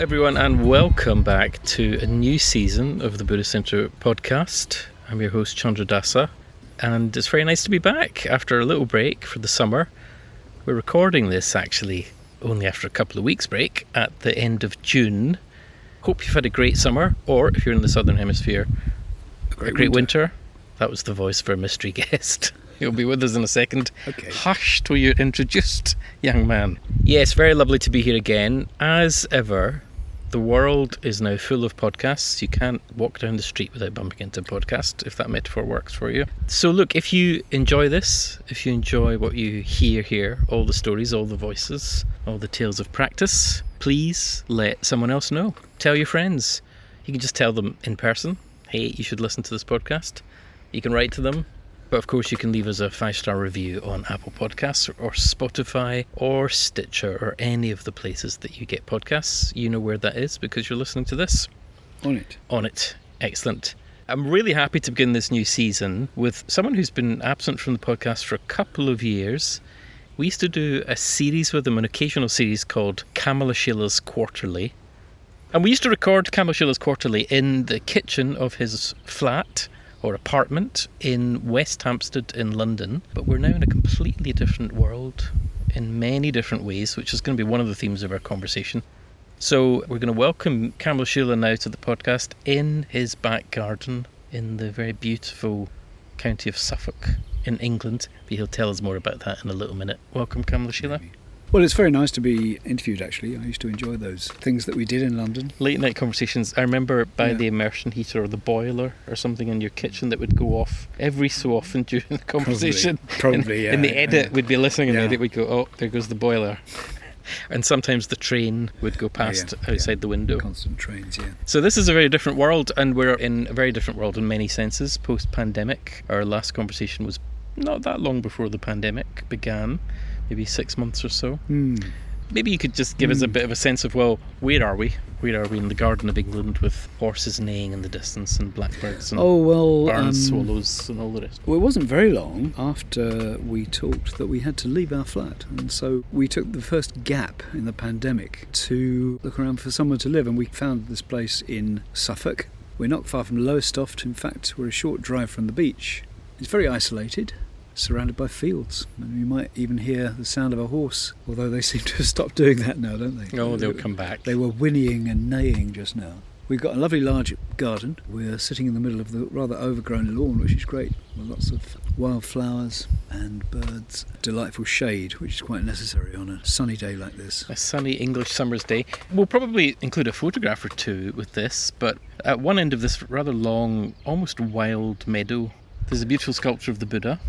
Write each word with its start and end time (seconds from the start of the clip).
everyone, 0.00 0.38
and 0.38 0.66
welcome 0.66 1.22
back 1.22 1.62
to 1.62 1.98
a 2.00 2.06
new 2.06 2.38
season 2.38 3.02
of 3.02 3.18
the 3.18 3.24
Buddhist 3.24 3.50
Center 3.50 3.90
podcast. 4.00 4.86
I'm 5.10 5.20
your 5.20 5.28
host, 5.28 5.58
Candradasa, 5.58 6.30
and 6.78 7.14
it's 7.14 7.28
very 7.28 7.44
nice 7.44 7.62
to 7.64 7.70
be 7.70 7.76
back 7.76 8.24
after 8.24 8.58
a 8.58 8.64
little 8.64 8.86
break 8.86 9.26
for 9.26 9.40
the 9.40 9.46
summer. 9.46 9.90
We're 10.64 10.72
recording 10.72 11.28
this 11.28 11.54
actually 11.54 12.06
only 12.40 12.66
after 12.66 12.86
a 12.86 12.90
couple 12.90 13.18
of 13.18 13.24
weeks' 13.24 13.46
break 13.46 13.86
at 13.94 14.18
the 14.20 14.36
end 14.38 14.64
of 14.64 14.80
June. 14.80 15.36
Hope 16.00 16.24
you've 16.24 16.34
had 16.34 16.46
a 16.46 16.50
great 16.50 16.78
summer, 16.78 17.14
or 17.26 17.48
if 17.48 17.66
you're 17.66 17.74
in 17.74 17.82
the 17.82 17.88
Southern 17.88 18.16
Hemisphere, 18.16 18.66
a 19.50 19.54
great, 19.54 19.74
winter. 19.74 19.90
winter. 19.90 20.32
That 20.78 20.88
was 20.88 21.02
the 21.02 21.12
voice 21.12 21.42
for 21.42 21.52
a 21.52 21.58
mystery 21.58 21.92
guest. 22.10 22.52
He'll 22.78 22.90
be 22.90 23.04
with 23.04 23.22
us 23.22 23.36
in 23.36 23.44
a 23.44 23.48
second. 23.48 23.90
Okay. 24.08 24.30
Hush 24.30 24.80
till 24.80 24.96
you're 24.96 25.12
introduced, 25.18 25.94
young 26.22 26.46
man. 26.46 26.78
Yes, 27.04 27.34
very 27.34 27.52
lovely 27.52 27.78
to 27.80 27.90
be 27.90 28.00
here 28.00 28.16
again. 28.16 28.66
As 28.80 29.26
ever, 29.30 29.82
the 30.30 30.38
world 30.40 30.98
is 31.02 31.20
now 31.20 31.36
full 31.36 31.64
of 31.64 31.76
podcasts. 31.76 32.40
You 32.40 32.48
can't 32.48 32.80
walk 32.96 33.18
down 33.18 33.36
the 33.36 33.42
street 33.42 33.72
without 33.72 33.94
bumping 33.94 34.20
into 34.20 34.40
a 34.40 34.44
podcast, 34.44 35.06
if 35.06 35.16
that 35.16 35.28
metaphor 35.28 35.64
works 35.64 35.92
for 35.92 36.10
you. 36.10 36.24
So, 36.46 36.70
look, 36.70 36.94
if 36.94 37.12
you 37.12 37.42
enjoy 37.50 37.88
this, 37.88 38.38
if 38.48 38.64
you 38.64 38.72
enjoy 38.72 39.18
what 39.18 39.34
you 39.34 39.62
hear 39.62 40.02
here, 40.02 40.38
all 40.48 40.64
the 40.64 40.72
stories, 40.72 41.12
all 41.12 41.24
the 41.24 41.36
voices, 41.36 42.04
all 42.26 42.38
the 42.38 42.48
tales 42.48 42.78
of 42.78 42.90
practice, 42.92 43.62
please 43.80 44.44
let 44.48 44.84
someone 44.84 45.10
else 45.10 45.30
know. 45.30 45.54
Tell 45.78 45.96
your 45.96 46.06
friends. 46.06 46.62
You 47.04 47.12
can 47.12 47.20
just 47.20 47.34
tell 47.34 47.52
them 47.52 47.76
in 47.82 47.96
person, 47.96 48.36
hey, 48.68 48.94
you 48.96 49.02
should 49.02 49.20
listen 49.20 49.42
to 49.42 49.50
this 49.50 49.64
podcast. 49.64 50.22
You 50.70 50.80
can 50.80 50.92
write 50.92 51.12
to 51.12 51.20
them. 51.20 51.46
But 51.90 51.96
of 51.98 52.06
course, 52.06 52.30
you 52.30 52.38
can 52.38 52.52
leave 52.52 52.68
us 52.68 52.78
a 52.78 52.88
five 52.88 53.16
star 53.16 53.36
review 53.36 53.80
on 53.84 54.04
Apple 54.08 54.32
Podcasts 54.38 54.88
or 55.00 55.10
Spotify 55.10 56.06
or 56.14 56.48
Stitcher 56.48 57.18
or 57.20 57.34
any 57.40 57.72
of 57.72 57.82
the 57.82 57.90
places 57.90 58.36
that 58.38 58.60
you 58.60 58.64
get 58.64 58.86
podcasts. 58.86 59.52
You 59.56 59.68
know 59.68 59.80
where 59.80 59.98
that 59.98 60.16
is 60.16 60.38
because 60.38 60.70
you're 60.70 60.78
listening 60.78 61.04
to 61.06 61.16
this 61.16 61.48
On 62.04 62.16
it. 62.16 62.36
on 62.48 62.64
it. 62.64 62.94
Excellent. 63.20 63.74
I'm 64.06 64.28
really 64.28 64.52
happy 64.52 64.78
to 64.80 64.92
begin 64.92 65.14
this 65.14 65.32
new 65.32 65.44
season 65.44 66.08
with 66.14 66.44
someone 66.46 66.74
who's 66.74 66.90
been 66.90 67.20
absent 67.22 67.58
from 67.58 67.72
the 67.72 67.80
podcast 67.80 68.24
for 68.24 68.36
a 68.36 68.46
couple 68.46 68.88
of 68.88 69.02
years. 69.02 69.60
We 70.16 70.26
used 70.26 70.40
to 70.40 70.48
do 70.48 70.84
a 70.86 70.96
series 70.96 71.52
with 71.52 71.66
him, 71.66 71.76
an 71.76 71.84
occasional 71.84 72.28
series 72.28 72.62
called 72.62 73.02
Kamalashila's 73.14 73.98
Quarterly. 73.98 74.74
And 75.52 75.64
we 75.64 75.70
used 75.70 75.82
to 75.82 75.90
record 75.90 76.30
Kamalashila's 76.30 76.78
Quarterly 76.78 77.22
in 77.30 77.66
the 77.66 77.80
kitchen 77.80 78.36
of 78.36 78.54
his 78.54 78.94
flat 79.04 79.68
or 80.02 80.14
apartment 80.14 80.88
in 81.00 81.46
West 81.46 81.82
Hampstead 81.82 82.32
in 82.34 82.52
London. 82.52 83.02
But 83.14 83.26
we're 83.26 83.38
now 83.38 83.54
in 83.54 83.62
a 83.62 83.66
completely 83.66 84.32
different 84.32 84.72
world 84.72 85.30
in 85.74 85.98
many 85.98 86.30
different 86.30 86.64
ways, 86.64 86.96
which 86.96 87.14
is 87.14 87.20
going 87.20 87.36
to 87.36 87.44
be 87.44 87.48
one 87.48 87.60
of 87.60 87.68
the 87.68 87.74
themes 87.74 88.02
of 88.02 88.12
our 88.12 88.18
conversation. 88.18 88.82
So 89.38 89.84
we're 89.88 89.98
going 89.98 90.12
to 90.12 90.12
welcome 90.12 90.72
Kamalashila 90.72 91.38
now 91.38 91.54
to 91.54 91.68
the 91.68 91.76
podcast 91.76 92.32
in 92.44 92.86
his 92.88 93.14
back 93.14 93.50
garden 93.50 94.06
in 94.32 94.58
the 94.58 94.70
very 94.70 94.92
beautiful 94.92 95.68
county 96.18 96.50
of 96.50 96.58
Suffolk 96.58 97.10
in 97.44 97.56
England. 97.58 98.08
But 98.24 98.36
he'll 98.36 98.46
tell 98.46 98.70
us 98.70 98.82
more 98.82 98.96
about 98.96 99.20
that 99.20 99.44
in 99.44 99.50
a 99.50 99.54
little 99.54 99.76
minute. 99.76 99.98
Welcome, 100.12 100.44
Kamalashila. 100.44 101.00
Well, 101.52 101.64
it's 101.64 101.74
very 101.74 101.90
nice 101.90 102.12
to 102.12 102.20
be 102.20 102.60
interviewed, 102.64 103.02
actually. 103.02 103.36
I 103.36 103.40
used 103.40 103.60
to 103.62 103.68
enjoy 103.68 103.96
those 103.96 104.28
things 104.28 104.66
that 104.66 104.76
we 104.76 104.84
did 104.84 105.02
in 105.02 105.16
London. 105.16 105.50
Late 105.58 105.80
night 105.80 105.96
conversations. 105.96 106.54
I 106.56 106.60
remember 106.60 107.04
by 107.06 107.30
Yeah. 107.30 107.34
the 107.34 107.46
immersion 107.48 107.90
heater 107.90 108.22
or 108.22 108.28
the 108.28 108.36
boiler 108.36 108.94
or 109.08 109.16
something 109.16 109.48
in 109.48 109.60
your 109.60 109.70
kitchen 109.70 110.10
that 110.10 110.20
would 110.20 110.36
go 110.36 110.60
off 110.60 110.86
every 111.00 111.28
so 111.28 111.56
often 111.56 111.82
during 111.90 112.04
the 112.08 112.18
conversation. 112.18 112.98
Probably, 113.18 113.66
in, 113.66 113.74
in 113.74 113.84
yeah, 113.84 113.90
the 113.90 113.96
edit, 113.98 114.26
yeah. 114.26 114.32
we'd 114.32 114.46
be 114.46 114.56
listening 114.56 114.90
and 114.90 114.98
the 114.98 115.02
Yeah. 115.02 115.06
edit 115.08 115.20
would 115.20 115.32
go, 115.32 115.42
oh, 115.42 115.68
there 115.78 115.88
goes 115.88 116.06
the 116.08 116.14
boiler. 116.14 116.58
And 117.48 117.64
sometimes 117.64 118.08
the 118.08 118.16
train 118.16 118.70
would 118.80 118.98
go 118.98 119.08
past 119.08 119.54
yeah, 119.62 119.72
outside 119.74 119.98
yeah. 119.98 120.00
the 120.00 120.08
window. 120.08 120.38
Constant 120.40 120.78
trains, 120.78 121.16
yeah. 121.16 121.26
So 121.44 121.60
this 121.60 121.76
is 121.76 121.88
a 121.88 121.92
very 121.92 122.08
different 122.08 122.38
world, 122.38 122.72
and 122.76 122.96
we're 122.96 123.14
in 123.14 123.46
a 123.48 123.52
very 123.52 123.70
different 123.70 124.00
world 124.00 124.18
in 124.18 124.26
many 124.26 124.48
senses. 124.48 124.96
Post-pandemic, 124.96 126.02
our 126.08 126.24
last 126.24 126.54
conversation 126.54 127.04
was 127.06 127.20
not 127.56 127.82
that 127.82 128.00
long 128.00 128.20
before 128.20 128.48
the 128.48 128.58
pandemic 128.58 129.28
began, 129.28 129.78
maybe 130.30 130.44
six 130.44 130.78
months 130.78 131.04
or 131.04 131.08
so. 131.08 131.34
Hmm. 131.48 131.76
Maybe 132.32 132.52
you 132.52 132.58
could 132.58 132.74
just 132.74 132.96
give 132.96 133.10
us 133.10 133.22
a 133.22 133.26
Hmm. 133.26 133.32
bit 133.32 133.44
of 133.44 133.50
a 133.50 133.56
sense 133.56 133.84
of 133.84 133.96
well, 133.96 134.20
where 134.38 134.64
are 134.64 134.76
we? 134.76 134.94
Where 135.18 135.42
are 135.42 135.48
we 135.48 135.58
in 135.58 135.68
the 135.68 135.74
garden 135.74 136.08
of 136.08 136.16
England 136.16 136.58
with 136.58 136.88
horses 137.00 137.40
neighing 137.40 137.72
in 137.72 137.82
the 137.82 137.88
distance 137.88 138.38
and 138.38 138.54
blackbirds 138.54 139.10
and 139.10 139.20
Oh, 139.20 139.36
well. 139.36 139.86
barn 139.86 140.06
um, 140.06 140.12
swallows 140.14 140.88
and 140.88 141.00
all 141.00 141.12
the 141.12 141.22
rest? 141.22 141.40
Well, 141.44 141.56
it 141.58 141.60
wasn't 141.60 141.86
very 141.86 142.12
long 142.12 142.54
after 142.56 143.36
we 143.38 143.66
talked 143.66 144.16
that 144.18 144.28
we 144.28 144.40
had 144.40 144.56
to 144.58 144.68
leave 144.68 144.92
our 144.92 145.04
flat. 145.04 145.44
And 145.58 145.70
so 145.72 146.04
we 146.12 146.28
took 146.28 146.52
the 146.52 146.62
first 146.62 147.02
gap 147.04 147.42
in 147.52 147.64
the 147.66 147.72
pandemic 147.72 148.46
to 148.68 149.18
look 149.24 149.38
around 149.38 149.60
for 149.60 149.70
somewhere 149.72 149.98
to 149.98 150.08
live. 150.08 150.26
And 150.28 150.38
we 150.38 150.46
found 150.46 150.86
this 150.86 151.02
place 151.02 151.42
in 151.48 151.82
Suffolk. 151.92 152.48
We're 152.78 152.86
not 152.86 153.06
far 153.06 153.24
from 153.24 153.38
Lowestoft. 153.44 154.04
In 154.06 154.14
fact, 154.14 154.54
we're 154.56 154.68
a 154.68 154.70
short 154.70 155.02
drive 155.02 155.28
from 155.30 155.46
the 155.48 155.52
beach. 155.52 156.04
It's 156.38 156.48
very 156.48 156.66
isolated, 156.68 157.34
surrounded 157.74 158.16
by 158.16 158.28
fields. 158.28 158.86
And 158.98 159.18
you 159.18 159.26
might 159.26 159.50
even 159.54 159.78
hear 159.78 160.10
the 160.10 160.24
sound 160.24 160.52
of 160.52 160.58
a 160.58 160.66
horse, 160.68 161.12
although 161.28 161.50
they 161.50 161.60
seem 161.70 161.82
to 161.82 161.96
have 161.96 162.06
stopped 162.06 162.34
doing 162.34 162.58
that 162.58 162.78
now, 162.78 162.96
don't 162.96 163.18
they? 163.18 163.38
Oh, 163.38 163.56
they'll 163.56 163.74
come 163.74 163.94
back. 163.94 164.24
They 164.24 164.34
were 164.34 164.48
whinnying 164.48 165.08
and 165.08 165.28
neighing 165.30 165.72
just 165.72 165.96
now. 165.96 166.14
We've 166.48 166.60
got 166.60 166.74
a 166.74 166.80
lovely 166.80 167.00
large 167.00 167.32
garden. 167.56 167.96
We're 168.08 168.36
sitting 168.36 168.66
in 168.66 168.74
the 168.74 168.80
middle 168.80 169.00
of 169.00 169.12
the 169.12 169.26
rather 169.26 169.54
overgrown 169.54 170.16
lawn, 170.16 170.40
which 170.40 170.52
is 170.52 170.64
great, 170.64 170.90
with 171.16 171.28
lots 171.28 171.52
of 171.52 171.76
wildflowers 171.96 172.88
and 173.08 173.48
birds. 173.52 174.04
Delightful 174.20 174.64
shade, 174.64 175.12
which 175.20 175.34
is 175.34 175.42
quite 175.42 175.62
necessary 175.62 176.16
on 176.16 176.28
a 176.28 176.44
sunny 176.44 176.76
day 176.76 176.96
like 176.96 177.12
this. 177.12 177.48
a 177.48 177.54
sunny 177.54 177.92
English 177.92 178.32
summer's 178.32 178.64
day. 178.64 178.84
We'll 179.12 179.26
probably 179.26 179.76
include 179.80 180.08
a 180.08 180.12
photograph 180.12 180.64
or 180.64 180.70
two 180.70 181.12
with 181.14 181.34
this, 181.34 181.70
but 181.78 181.98
at 182.24 182.40
one 182.40 182.58
end 182.58 182.72
of 182.72 182.80
this 182.80 183.00
rather 183.04 183.32
long, 183.32 183.94
almost 184.04 184.40
wild 184.40 185.06
meadow, 185.06 185.52
there's 185.88 186.02
a 186.02 186.06
beautiful 186.06 186.34
sculpture 186.34 186.72
of 186.72 186.80
the 186.80 186.86
Buddha 186.86 187.20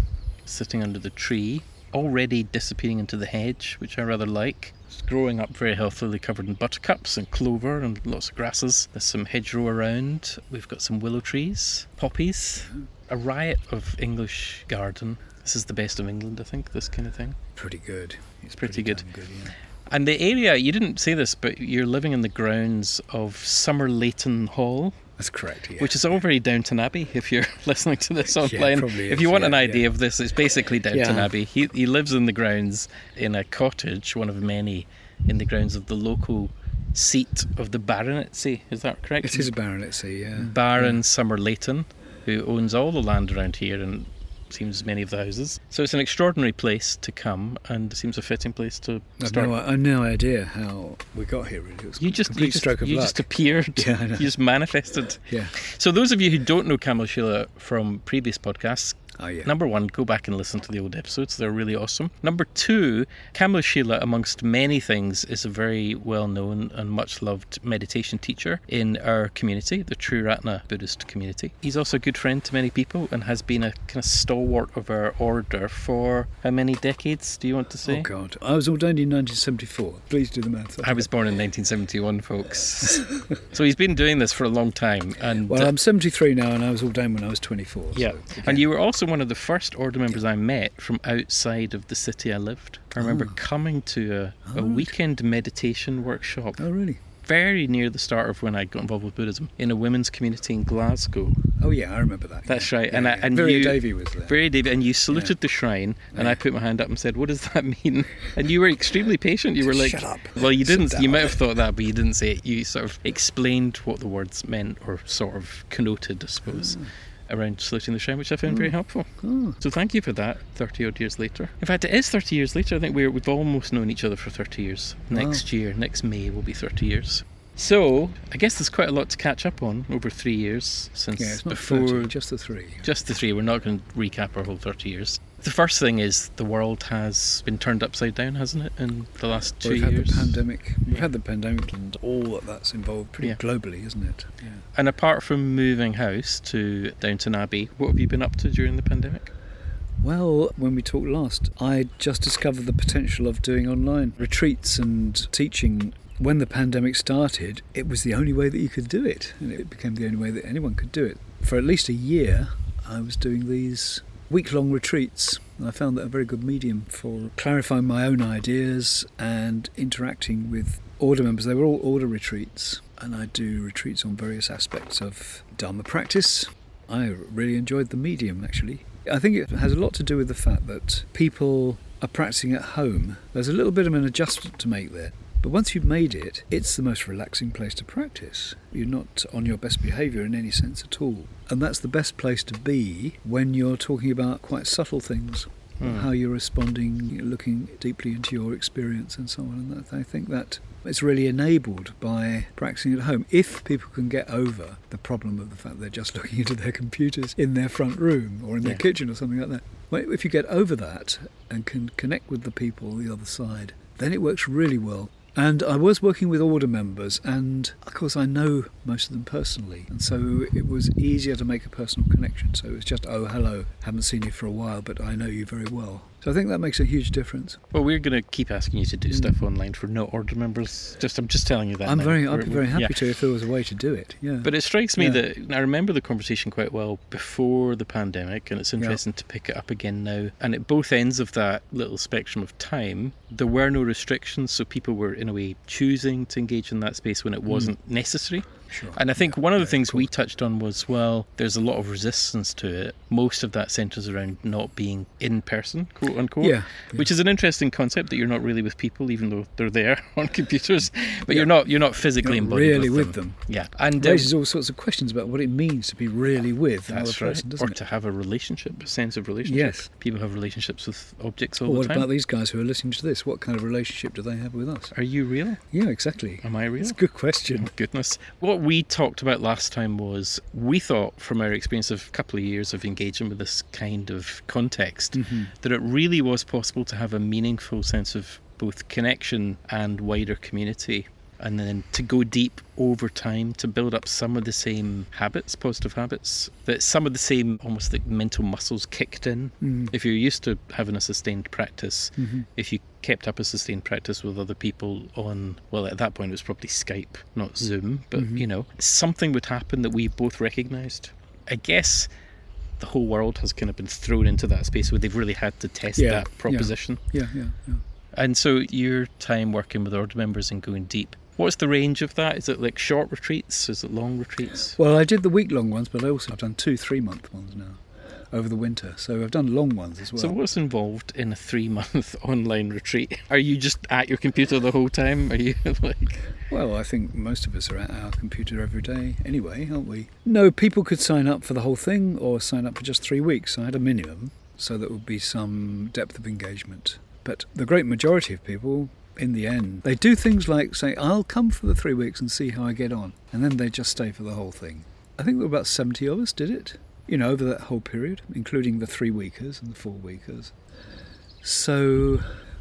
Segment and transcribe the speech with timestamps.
[0.52, 1.62] sitting under the tree,
[1.94, 4.74] already dissipating into the hedge, which I rather like.
[4.88, 8.88] It's growing up very healthily, covered in buttercups and clover and lots of grasses.
[8.94, 10.38] There's some hedgerow around.
[10.50, 12.66] We've got some willow trees, poppies,
[13.10, 15.18] a riot of English garden.
[15.42, 17.36] This is the best of England, I think, this kind of thing.
[17.56, 18.16] Pretty good.
[18.44, 19.04] It's Pretty good.
[19.14, 19.52] good yeah.
[19.94, 24.48] And the area, you didn't say this, but you're living in the grounds of Somerleyton
[24.50, 25.78] Hall, That's correct, yeah.
[25.78, 28.80] which is all very Downton Abbey if you're listening to this online.
[28.80, 29.88] probably if is, you want yeah, an idea yeah.
[29.88, 31.26] of this, it's basically Downton Yeah.
[31.26, 31.44] Abbey.
[31.44, 34.88] He, he lives in the grounds in a cottage, one of many,
[35.28, 36.50] in the grounds of the local
[36.94, 38.62] seat of the baronetcy.
[38.72, 39.26] Is that correct?
[39.26, 40.40] It is a baronetcy, yeah.
[40.40, 41.86] Baron Somerleyton,
[42.26, 44.08] who owns all the land around here and
[44.52, 45.60] seems many of the houses.
[45.70, 49.30] So it's an extraordinary place to come, and it seems a fitting place to I've
[49.30, 51.76] start no, I've no idea how we got here, really.
[51.76, 53.06] It was You just, complete you just, stroke of you luck.
[53.06, 53.74] just appeared.
[53.86, 54.14] Yeah, I know.
[54.14, 55.18] You just manifested.
[55.30, 55.46] yeah.
[55.80, 59.44] So those of you who don't know Kamalashila from previous podcasts, Oh, yeah.
[59.46, 61.38] number one, go back and listen to the old episodes.
[61.38, 62.12] They're really awesome.
[62.24, 63.06] Number two,
[63.62, 69.82] Sheila, amongst many things, is a very well-known and much-loved meditation teacher in our community,
[69.84, 71.52] the Triratna Buddhist community.
[71.62, 74.76] He's also a good friend to many people and has been a kind of stalwart
[74.76, 77.38] of our order for how many decades?
[77.38, 78.00] Do you want to say?
[78.00, 78.38] Oh, God.
[78.42, 79.94] I was ordained in 1974.
[80.10, 80.80] Please do the maths.
[80.84, 83.02] I was born in 1971, folks.
[83.54, 86.52] so he's been doing this for a long time, and Well, uh, I'm 73 now,
[86.52, 87.92] and I was ordained when I was 24.
[87.96, 88.12] yeah.
[88.12, 91.74] so, And you were also one of the first order members I met from outside
[91.74, 92.80] of the city I lived.
[92.96, 93.34] I remember Oh.
[93.36, 94.64] coming to a, a Oh, right.
[94.64, 96.56] weekend meditation workshop.
[96.60, 96.98] Oh, really?
[97.24, 100.54] very near the start of when I got involved with Buddhism in a women's community
[100.54, 101.32] in Glasgow.
[101.64, 102.44] Oh yeah, I remember that.
[102.46, 102.80] That's yeah.
[102.80, 102.90] right.
[102.92, 103.20] Yeah, and I, yeah.
[103.26, 104.28] and Virya you, Davy was there.
[104.28, 106.28] Very David, and you saluted the shrine, and.
[106.28, 108.04] I put my hand up and said, "What does that mean?"
[108.36, 109.56] And you were extremely patient.
[109.56, 110.20] You were like, Shut up.
[110.36, 110.94] "Well, you didn't.
[111.00, 112.46] You might have thought that, but you didn't say it.
[112.46, 116.86] You sort of explained what the words meant, or sort of connoted, I suppose." Ah.
[117.32, 118.74] Around saluting the shrine, which I found very hmm.
[118.74, 119.06] helpful.
[119.24, 120.38] Oh, So thank you for that.
[120.56, 121.50] Thirty odd years later.
[121.62, 122.76] In fact, it is thirty years later.
[122.76, 124.96] I think we're we've almost known each other for thirty years.
[125.10, 125.18] Wow.
[125.18, 127.24] Next year, next May, will be thirty years.
[127.56, 131.20] So I guess there's quite a lot to catch up on over three years since
[131.20, 132.68] yeah, before 30, just the three.
[132.82, 133.34] just the three.
[133.34, 135.20] We're not going to recap our whole 30 years.
[135.44, 139.28] The first thing is the world has been turned upside down, hasn't it, in the
[139.28, 140.76] last 2 We've had the pandemic.
[140.86, 143.36] We've had the pandemic and all that that's involved pretty Yeah.
[143.36, 144.26] globally, isn't it?
[144.44, 144.50] Yeah.
[144.78, 148.76] And apart from moving house to Downton Abbey, what have you been up to during
[148.76, 149.32] the pandemic?
[150.04, 155.32] Well, when we talked last, I just discovered the potential of doing online retreats and
[155.32, 155.94] teaching.
[156.20, 159.52] When the pandemic started, it was the only way that you could do it, and
[159.52, 161.18] it became the only way that anyone could do it.
[161.42, 162.50] For at least a year,
[162.88, 166.86] I was doing these week long retreats, and I found that a very good medium
[166.88, 171.44] for clarifying my own ideas and interacting with order members.
[171.44, 176.46] They were all order retreats, and I do retreats on various aspects of Dharma practice.
[176.88, 178.86] I really enjoyed the medium actually.
[179.12, 182.54] I think it has a lot to do with the fact that people are practicing
[182.54, 183.18] at home.
[183.34, 185.12] There's a little bit of an adjustment to make there.
[185.42, 188.54] But once you've made it, it's the most relaxing place to practice.
[188.72, 191.26] You're not on your best behaviour in any sense at all.
[191.50, 195.48] And that's the best place to be when you're talking about quite subtle things,
[195.80, 195.98] Hmm.
[196.02, 199.50] how you're responding, looking deeply into your experience and so on.
[199.72, 203.26] And that, I think that it's really enabled by practicing at home.
[203.32, 206.72] If people can get over the problem of the fact they're just looking into their
[206.72, 208.78] computers in their front room or in their Yeah.
[208.78, 211.18] kitchen or something like that, well, if you get over that
[211.50, 215.10] and can connect with the people on the other side, then it works really well.
[215.36, 219.24] And I was working with order members, and of course, I know most of them
[219.24, 222.54] personally, and so it was easier to make a personal connection.
[222.54, 225.28] So it was just, oh, hello, haven't seen you for a while, but I know
[225.28, 226.02] you very well.
[226.24, 227.58] So I think that makes a huge difference.
[227.72, 229.16] Well, we're going to keep asking you to do Mm.
[229.16, 230.96] stuff online for no order members.
[231.00, 231.90] Just, I'm just telling you that.
[231.90, 232.04] I'm now.
[232.04, 232.88] very, I'd We're- be very happy yeah.
[232.90, 234.14] to if there was a way to do it.
[234.22, 234.34] Yeah.
[234.34, 235.12] But it strikes me Yeah.
[235.14, 239.50] that I remember the conversation quite well before the pandemic, and it's interesting to pick
[239.50, 240.30] it up again now.
[240.40, 244.64] And at both ends of that little spectrum of time, there were no restrictions, so
[244.64, 248.44] people were in a way choosing to engage in that space when it wasn't necessary.
[248.72, 248.90] Sure.
[248.98, 251.56] And I think Yeah, one of the yeah, things we touched on was well, there's
[251.56, 252.96] a lot of resistance to it.
[253.10, 256.46] Most of that centres around not being in person, quote unquote.
[256.46, 256.64] Yeah,
[256.96, 260.02] Which is an interesting concept that you're not really with people, even though they're there
[260.18, 260.92] on computers,
[261.26, 261.42] but Yeah.
[261.42, 263.36] you're not you're not physically You're not really with with them.
[263.40, 263.54] them.
[263.56, 266.08] Yeah, and It uh, raises all sorts of questions about what it means to be
[266.08, 267.30] really with another that's right.
[267.30, 267.76] person, Or doesn't it?
[267.78, 269.58] to have a relationship, a sense of relationship.
[269.58, 269.90] Yes.
[270.00, 271.98] People have relationships with objects all Or the what time.
[271.98, 273.26] about these guys who are listening to this?
[273.26, 274.94] What kind of relationship do they have with us?
[274.98, 275.58] Are you real?
[275.72, 276.40] Yeah, exactly.
[276.44, 276.82] Am I real?
[276.82, 277.70] It's a good question.
[277.76, 278.18] Goodness.
[278.40, 282.38] What we talked about last time was we thought, from our experience of a couple
[282.40, 285.44] of years of engaging with this kind of context, Mm-hmm.
[285.62, 290.36] that it really was possible to have a meaningful sense of both connection and wider
[290.36, 291.08] community.
[291.40, 295.56] And then to go deep over time to build up some of the same habits,
[295.56, 299.50] positive habits, that some of the same almost like mental muscles kicked in.
[299.64, 299.90] Mm.
[299.92, 302.46] If you're used to having a sustained practice, Mhm.
[302.58, 306.30] if you kept up a sustained practice with other people on, well, at that point
[306.32, 308.38] it was probably Skype, not Zoom, but Mhm.
[308.40, 311.10] you know, something would happen that we both recognized.
[311.50, 312.08] I guess
[312.80, 315.60] the whole world has kind of been thrown into that space where they've really had
[315.60, 316.36] to test Yeah, that yeah.
[316.38, 316.98] proposition.
[317.12, 317.74] Yeah, yeah, yeah.
[318.16, 322.16] And so your time working with order members and going deep, what's the range of
[322.16, 322.38] that?
[322.38, 323.70] Is it like short retreats?
[323.70, 324.78] Is it long retreats?
[324.78, 327.34] Well, I did the week long ones, but I also have done two three month
[327.34, 327.78] ones now
[328.34, 328.94] over the winter.
[328.98, 330.22] So I've done long ones as well.
[330.22, 333.20] So what's involved in a three month online retreat?
[333.30, 335.32] Are you just at your computer the whole time?
[335.32, 336.20] Are you like
[336.50, 340.10] Well, I think most of us are at our computer every day anyway, aren't we?
[340.26, 343.22] No, people could sign up for the whole thing or sign up for just three
[343.22, 343.58] weeks.
[343.58, 346.98] I had a minimum, so that would be some depth of engagement.
[347.24, 351.24] But the great majority of people, in the end, they do things like say, I'll
[351.24, 353.14] come for the three weeks and see how I get on.
[353.32, 354.84] And then they just stay for the whole thing.
[355.20, 356.78] I think there were about 70 of us did it,
[357.12, 360.54] you know, over that whole period, including the three weekers and the four weekers.
[361.44, 362.20] So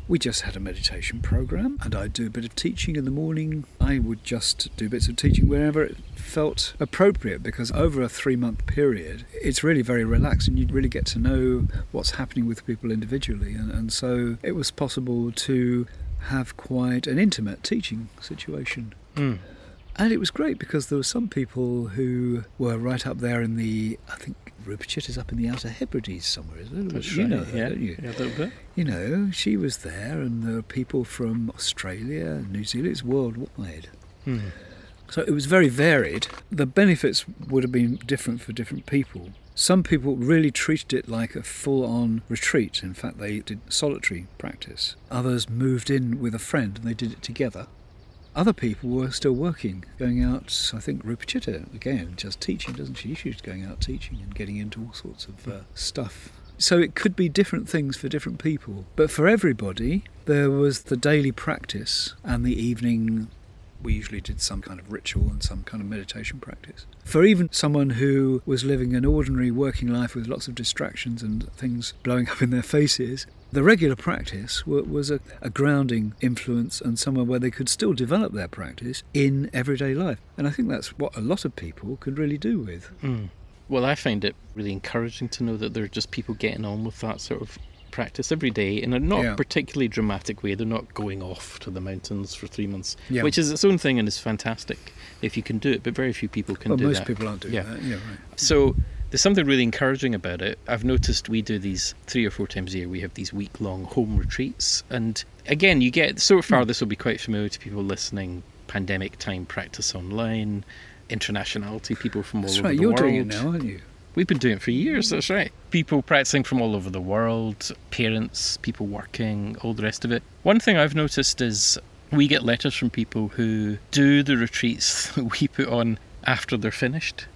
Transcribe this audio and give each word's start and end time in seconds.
we 0.08 0.18
just 0.18 0.42
had 0.42 0.56
a 0.56 0.60
meditation 0.60 1.20
program, 1.20 1.78
and 1.84 1.94
I'd 1.94 2.12
do 2.12 2.26
a 2.26 2.30
bit 2.30 2.44
of 2.44 2.56
teaching 2.56 2.96
in 2.96 3.04
the 3.04 3.12
morning. 3.12 3.64
I 3.80 4.00
would 4.00 4.24
just 4.24 4.76
do 4.76 4.88
bits 4.88 5.06
of 5.06 5.14
teaching 5.14 5.46
wherever 5.46 5.84
it 5.84 5.96
felt 6.16 6.74
appropriate 6.80 7.44
because 7.44 7.70
over 7.70 8.02
a 8.02 8.08
three 8.08 8.34
month 8.34 8.66
period, 8.66 9.24
it's 9.40 9.62
really 9.62 9.82
very 9.82 10.04
relaxed 10.04 10.48
and 10.48 10.58
you 10.58 10.66
really 10.66 10.88
get 10.88 11.06
to 11.06 11.20
know 11.20 11.68
what's 11.92 12.12
happening 12.12 12.46
with 12.46 12.66
people 12.66 12.90
individually. 12.90 13.54
And, 13.54 13.70
and 13.70 13.92
so 13.92 14.36
it 14.42 14.56
was 14.56 14.72
possible 14.72 15.30
to 15.30 15.86
have 16.22 16.56
quite 16.56 17.06
an 17.06 17.20
intimate 17.20 17.62
teaching 17.62 18.08
situation. 18.20 18.94
mm, 19.14 19.38
And 19.96 20.12
it 20.12 20.18
was 20.18 20.30
great 20.30 20.58
because 20.58 20.86
there 20.86 20.96
were 20.96 21.02
some 21.02 21.28
people 21.28 21.88
who 21.88 22.44
were 22.58 22.78
right 22.78 23.06
up 23.06 23.18
there 23.18 23.42
in 23.42 23.56
the, 23.56 23.98
I 24.08 24.16
think 24.16 24.36
Rinpoche 24.64 25.08
is 25.08 25.18
up 25.18 25.32
in 25.32 25.38
the 25.38 25.48
Outer 25.48 25.68
Hebrides 25.68 26.26
somewhere, 26.26 26.60
isn't 26.60 26.94
it? 26.94 27.12
you 27.12 27.22
right. 27.22 27.30
know 27.30 27.44
her, 27.44 27.56
yeah, 27.56 27.68
don't 27.68 27.80
you? 27.80 27.96
yeah, 28.02 28.10
a 28.10 28.12
little 28.12 28.46
bit. 28.46 28.52
You 28.74 28.84
know, 28.84 29.30
she 29.30 29.56
was 29.56 29.78
there, 29.78 30.20
and 30.20 30.42
there 30.42 30.54
were 30.54 30.62
people 30.62 31.04
from 31.04 31.50
Australia, 31.50 32.44
New 32.48 32.64
Zealand, 32.64 32.92
it's 32.92 33.02
worldwide. 33.02 33.88
Hmm. 34.24 34.48
So 35.10 35.22
it 35.22 35.32
was 35.32 35.46
very 35.46 35.68
varied. 35.68 36.28
The 36.50 36.66
benefits 36.66 37.24
would 37.48 37.64
have 37.64 37.72
been 37.72 37.96
different 38.06 38.40
for 38.40 38.52
different 38.52 38.86
people. 38.86 39.30
Some 39.56 39.82
people 39.82 40.16
really 40.16 40.52
treated 40.52 40.92
it 40.92 41.08
like 41.08 41.34
a 41.34 41.42
full 41.42 41.84
on 41.84 42.22
retreat. 42.28 42.82
In 42.82 42.94
fact, 42.94 43.18
they 43.18 43.40
did 43.40 43.60
solitary 43.70 44.28
practice. 44.38 44.94
Others 45.10 45.50
moved 45.50 45.90
in 45.90 46.20
with 46.20 46.34
a 46.34 46.38
friend 46.38 46.78
and 46.78 46.86
they 46.86 46.94
did 46.94 47.12
it 47.12 47.22
together. 47.22 47.66
Other 48.34 48.52
people 48.52 48.90
were 48.90 49.10
still 49.10 49.32
working, 49.32 49.84
going 49.98 50.22
out. 50.22 50.72
I 50.74 50.78
think 50.78 51.04
Rupachita, 51.04 51.72
again, 51.74 52.14
just 52.16 52.40
teaching, 52.40 52.74
doesn't 52.74 52.94
she? 52.94 53.14
She's 53.14 53.40
going 53.40 53.64
out 53.64 53.80
teaching 53.80 54.18
and 54.22 54.34
getting 54.34 54.56
into 54.56 54.80
all 54.80 54.92
sorts 54.92 55.26
of 55.26 55.48
uh, 55.48 55.60
stuff. 55.74 56.32
So 56.56 56.78
it 56.78 56.94
could 56.94 57.16
be 57.16 57.28
different 57.28 57.68
things 57.68 57.96
for 57.96 58.08
different 58.08 58.38
people. 58.38 58.84
But 58.94 59.10
for 59.10 59.26
everybody, 59.26 60.04
there 60.26 60.50
was 60.50 60.84
the 60.84 60.96
daily 60.96 61.32
practice 61.32 62.14
and 62.22 62.44
the 62.44 62.54
evening 62.54 63.28
we 63.82 63.94
usually 63.94 64.20
did 64.20 64.40
some 64.40 64.60
kind 64.60 64.78
of 64.78 64.92
ritual 64.92 65.30
and 65.30 65.42
some 65.42 65.64
kind 65.64 65.82
of 65.82 65.88
meditation 65.88 66.38
practice. 66.38 66.86
For 67.04 67.24
even 67.24 67.50
someone 67.50 67.90
who 67.90 68.42
was 68.44 68.62
living 68.62 68.94
an 68.94 69.04
ordinary 69.04 69.50
working 69.50 69.88
life 69.88 70.14
with 70.14 70.26
lots 70.26 70.48
of 70.48 70.54
distractions 70.54 71.22
and 71.22 71.50
things 71.54 71.94
blowing 72.02 72.28
up 72.28 72.42
in 72.42 72.50
their 72.50 72.62
faces, 72.62 73.26
the 73.52 73.62
regular 73.62 73.96
practice 73.96 74.66
was 74.66 75.10
a, 75.10 75.20
a, 75.40 75.50
grounding 75.50 76.14
influence 76.20 76.80
and 76.80 76.98
somewhere 76.98 77.24
where 77.24 77.38
they 77.38 77.50
could 77.50 77.68
still 77.68 77.92
develop 77.92 78.32
their 78.32 78.48
practice 78.48 79.02
in 79.12 79.50
everyday 79.52 79.94
life. 79.94 80.20
And 80.36 80.46
I 80.46 80.50
think 80.50 80.68
that's 80.68 80.98
what 80.98 81.16
a 81.16 81.20
lot 81.20 81.44
of 81.44 81.56
people 81.56 81.96
could 81.96 82.18
really 82.18 82.38
do 82.38 82.60
with. 82.60 82.90
Mm. 83.02 83.30
Well, 83.68 83.84
I 83.84 83.94
find 83.94 84.24
it 84.24 84.34
really 84.54 84.72
encouraging 84.72 85.28
to 85.30 85.44
know 85.44 85.56
that 85.56 85.74
there 85.74 85.84
are 85.84 85.88
just 85.88 86.10
people 86.10 86.34
getting 86.34 86.64
on 86.64 86.84
with 86.84 87.00
that 87.00 87.20
sort 87.20 87.42
of 87.42 87.58
practice 87.90 88.30
every 88.30 88.50
day 88.50 88.76
in 88.76 88.92
a 88.92 88.98
not 88.98 89.22
yeah. 89.22 89.34
particularly 89.34 89.88
dramatic 89.88 90.42
way. 90.42 90.54
They're 90.54 90.66
not 90.66 90.94
going 90.94 91.22
off 91.22 91.58
to 91.60 91.70
the 91.70 91.80
mountains 91.80 92.34
for 92.34 92.46
three 92.46 92.66
months, 92.66 92.96
yeah. 93.08 93.22
which 93.22 93.38
is 93.38 93.50
its 93.50 93.64
own 93.64 93.78
thing 93.78 93.98
and 93.98 94.06
is 94.06 94.18
fantastic 94.18 94.92
if 95.22 95.36
you 95.36 95.42
can 95.42 95.58
do 95.58 95.72
it. 95.72 95.82
But 95.82 95.94
very 95.94 96.12
few 96.12 96.28
people 96.28 96.56
can 96.56 96.70
well, 96.70 96.76
do 96.76 96.86
most 96.86 96.98
that. 96.98 97.00
Most 97.00 97.08
people 97.08 97.28
aren't 97.28 97.42
doing 97.42 97.54
yeah. 97.54 97.62
that. 97.62 97.82
Yeah, 97.82 97.94
right. 97.94 98.40
So 98.40 98.76
there's 99.10 99.20
something 99.20 99.44
really 99.44 99.64
encouraging 99.64 100.14
about 100.14 100.40
it. 100.40 100.58
I've 100.68 100.84
noticed 100.84 101.28
we 101.28 101.42
do 101.42 101.58
these 101.58 101.94
three 102.06 102.24
or 102.24 102.30
four 102.30 102.46
times 102.46 102.74
a 102.74 102.78
year. 102.78 102.88
We 102.88 103.00
have 103.00 103.14
these 103.14 103.32
week 103.32 103.60
long 103.60 103.84
home 103.84 104.16
retreats, 104.16 104.84
and 104.88 105.22
again, 105.46 105.80
you 105.80 105.90
get 105.90 106.20
so 106.20 106.40
far. 106.42 106.62
Hmm. 106.62 106.68
This 106.68 106.80
will 106.80 106.88
be 106.88 106.96
quite 106.96 107.20
familiar 107.20 107.48
to 107.48 107.58
people 107.58 107.82
listening. 107.82 108.42
Pandemic 108.68 109.18
time 109.18 109.46
practice 109.46 109.96
online, 109.96 110.64
internationality, 111.08 111.98
people 111.98 112.22
from 112.22 112.40
all 112.40 112.42
That's 112.42 112.58
over 112.58 112.68
right. 112.68 112.76
the 112.76 112.82
You're 112.82 112.94
doing 112.94 113.16
it 113.16 113.26
now, 113.26 113.48
aren't 113.48 113.64
you? 113.64 113.80
We've 114.14 114.26
been 114.26 114.38
doing 114.38 114.56
it 114.56 114.62
for 114.62 114.70
years, 114.70 115.10
that's 115.10 115.30
right. 115.30 115.52
People 115.70 116.02
practicing 116.02 116.42
from 116.42 116.60
all 116.60 116.74
over 116.74 116.90
the 116.90 117.00
world, 117.00 117.72
parents, 117.90 118.58
people 118.58 118.86
working, 118.86 119.56
all 119.62 119.72
the 119.72 119.84
rest 119.84 120.04
of 120.04 120.10
it. 120.10 120.22
One 120.42 120.58
thing 120.58 120.76
I've 120.76 120.96
noticed 120.96 121.40
is 121.40 121.78
we 122.10 122.26
get 122.26 122.42
letters 122.44 122.74
from 122.74 122.90
people 122.90 123.28
who 123.28 123.78
do 123.90 124.22
the 124.22 124.36
retreats 124.36 125.10
that 125.14 125.40
we 125.40 125.48
put 125.48 125.68
on 125.68 125.98
after 126.24 126.56
they're 126.56 126.70
finished 126.70 127.26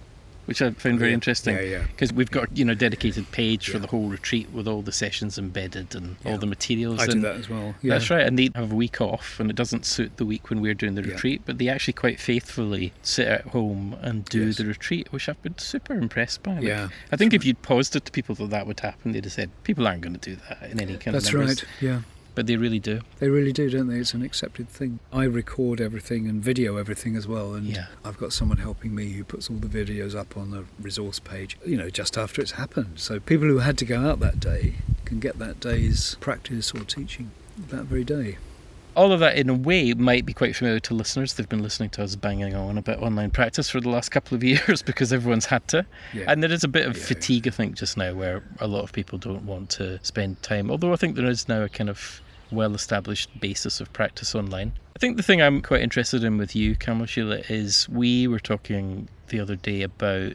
which 0.45 0.61
I 0.61 0.71
found 0.71 0.99
very 0.99 1.11
yeah. 1.11 1.15
interesting. 1.15 1.55
Yeah, 1.55 1.61
yeah. 1.61 1.83
Because 1.87 2.13
we've 2.13 2.31
got 2.31 2.55
you 2.57 2.65
know 2.65 2.73
dedicated 2.73 3.31
page 3.31 3.67
yeah. 3.67 3.73
for 3.73 3.79
the 3.79 3.87
whole 3.87 4.07
retreat 4.09 4.49
with 4.51 4.67
all 4.67 4.81
the 4.81 4.91
sessions 4.91 5.37
embedded 5.37 5.95
and 5.95 6.15
all 6.25 6.37
the 6.37 6.45
materials. 6.45 7.01
I 7.01 7.05
and 7.11 7.23
that 7.23 7.35
as 7.35 7.49
well. 7.49 7.75
That's 7.83 8.09
right, 8.09 8.25
and 8.25 8.37
they 8.37 8.49
have 8.55 8.71
a 8.71 8.75
week 8.75 9.01
off, 9.01 9.39
and 9.39 9.49
it 9.49 9.55
doesn't 9.55 9.85
suit 9.85 10.17
the 10.17 10.25
week 10.25 10.49
when 10.49 10.61
we're 10.61 10.73
doing 10.73 10.95
the 10.95 11.03
retreat, 11.03 11.41
but 11.45 11.57
they 11.57 11.69
actually 11.69 11.93
quite 11.93 12.19
faithfully 12.19 12.93
sit 13.01 13.27
at 13.27 13.41
home 13.47 13.95
and 14.01 14.25
do 14.25 14.45
Yes. 14.47 14.57
the 14.57 14.65
retreat, 14.65 15.11
which 15.11 15.27
I've 15.29 15.41
been 15.41 15.57
super 15.57 15.93
impressed 15.93 16.43
by. 16.43 16.55
Like, 16.55 16.63
Yeah, 16.63 16.89
I 17.11 17.15
think 17.15 17.33
if 17.33 17.45
you'd 17.45 17.61
paused 17.61 17.95
it 17.95 18.05
to 18.05 18.11
people 18.11 18.35
that 18.35 18.49
that 18.51 18.67
would 18.67 18.79
happen, 18.79 19.11
they'd 19.11 19.23
have 19.23 19.33
said 19.33 19.49
people 19.63 19.87
aren't 19.87 20.01
going 20.01 20.17
to 20.17 20.19
do 20.19 20.37
that 20.49 20.69
in 20.69 20.79
any 20.79 20.97
kind 20.97 21.15
That's 21.15 21.29
of 21.29 21.35
numbers. 21.35 21.63
right. 21.63 21.69
Yeah. 21.81 22.01
But 22.35 22.47
they 22.47 22.57
really 22.57 22.79
do. 22.79 22.99
They 23.19 23.29
really 23.29 23.53
do, 23.53 23.69
don't 23.69 23.87
they? 23.87 23.95
It's 23.97 24.13
an 24.13 24.21
accepted 24.21 24.69
thing. 24.69 24.99
I 25.11 25.23
record 25.23 25.79
everything 25.81 26.27
and 26.27 26.43
video 26.43 26.75
everything 26.77 27.15
as 27.15 27.27
well, 27.27 27.53
and 27.55 27.65
Yeah. 27.65 27.85
I've 28.03 28.17
got 28.17 28.33
someone 28.33 28.57
helping 28.57 28.93
me 28.93 29.13
who 29.13 29.23
puts 29.23 29.49
all 29.49 29.55
the 29.57 29.67
videos 29.67 30.15
up 30.15 30.35
on 30.37 30.51
the 30.51 30.65
resource 30.79 31.19
page, 31.19 31.57
you 31.65 31.77
know, 31.77 31.89
just 31.89 32.17
after 32.17 32.41
it's 32.41 32.51
happened. 32.51 32.93
So 32.99 33.19
people 33.19 33.47
who 33.47 33.59
had 33.59 33.77
to 33.79 33.85
go 33.85 34.01
out 34.07 34.19
that 34.19 34.39
day 34.39 34.75
can 35.05 35.19
get 35.19 35.39
that 35.39 35.59
day's 35.59 36.15
practice 36.19 36.73
or 36.73 36.79
teaching 36.81 37.31
that 37.69 37.85
very 37.85 38.03
day. 38.03 38.37
All 38.95 39.11
of 39.11 39.19
that, 39.19 39.37
in 39.37 39.49
a 39.49 39.53
way, 39.53 39.93
might 39.93 40.25
be 40.25 40.31
quite 40.31 40.55
familiar 40.55 40.79
to 40.79 40.93
listeners. 40.93 41.33
They've 41.33 41.49
been 41.49 41.61
listening 41.61 41.89
to 41.91 42.03
us 42.03 42.15
banging 42.15 42.55
on 42.55 42.77
about 42.77 42.99
online 43.03 43.29
practice 43.29 43.69
for 43.69 43.81
the 43.81 43.89
last 43.89 44.07
couple 44.09 44.35
of 44.35 44.43
years 44.51 44.81
because 44.81 45.11
everyone's 45.11 45.45
had 45.47 45.67
to. 45.69 45.85
Yeah. 46.13 46.23
And 46.29 46.41
there 46.41 46.51
is 46.51 46.63
a 46.63 46.69
bit 46.69 46.85
of 46.87 46.95
Yeah, 46.97 47.03
fatigue, 47.03 47.45
I 47.45 47.51
think, 47.51 47.75
just 47.75 47.97
now 47.97 48.13
where 48.13 48.41
a 48.59 48.67
lot 48.67 48.83
of 48.83 48.93
people 48.93 49.17
don't 49.19 49.45
want 49.45 49.69
to 49.71 49.99
spend 50.01 50.41
time. 50.43 50.71
Although 50.71 50.93
I 50.93 50.95
think 50.95 51.17
there 51.17 51.25
is 51.25 51.49
now 51.49 51.63
a 51.63 51.67
kind 51.69 51.89
of 51.89 52.21
well 52.51 52.73
established 52.75 53.39
basis 53.39 53.79
of 53.79 53.91
practice 53.93 54.35
online. 54.35 54.73
I 54.95 54.99
think 54.99 55.17
the 55.17 55.23
thing 55.23 55.41
I'm 55.41 55.61
quite 55.61 55.81
interested 55.81 56.23
in 56.23 56.37
with 56.37 56.55
you, 56.55 56.75
Kamalashila, 56.75 57.49
is 57.49 57.89
we 57.89 58.27
were 58.27 58.39
talking 58.39 59.07
the 59.27 59.39
other 59.39 59.55
day 59.55 59.81
about 59.81 60.33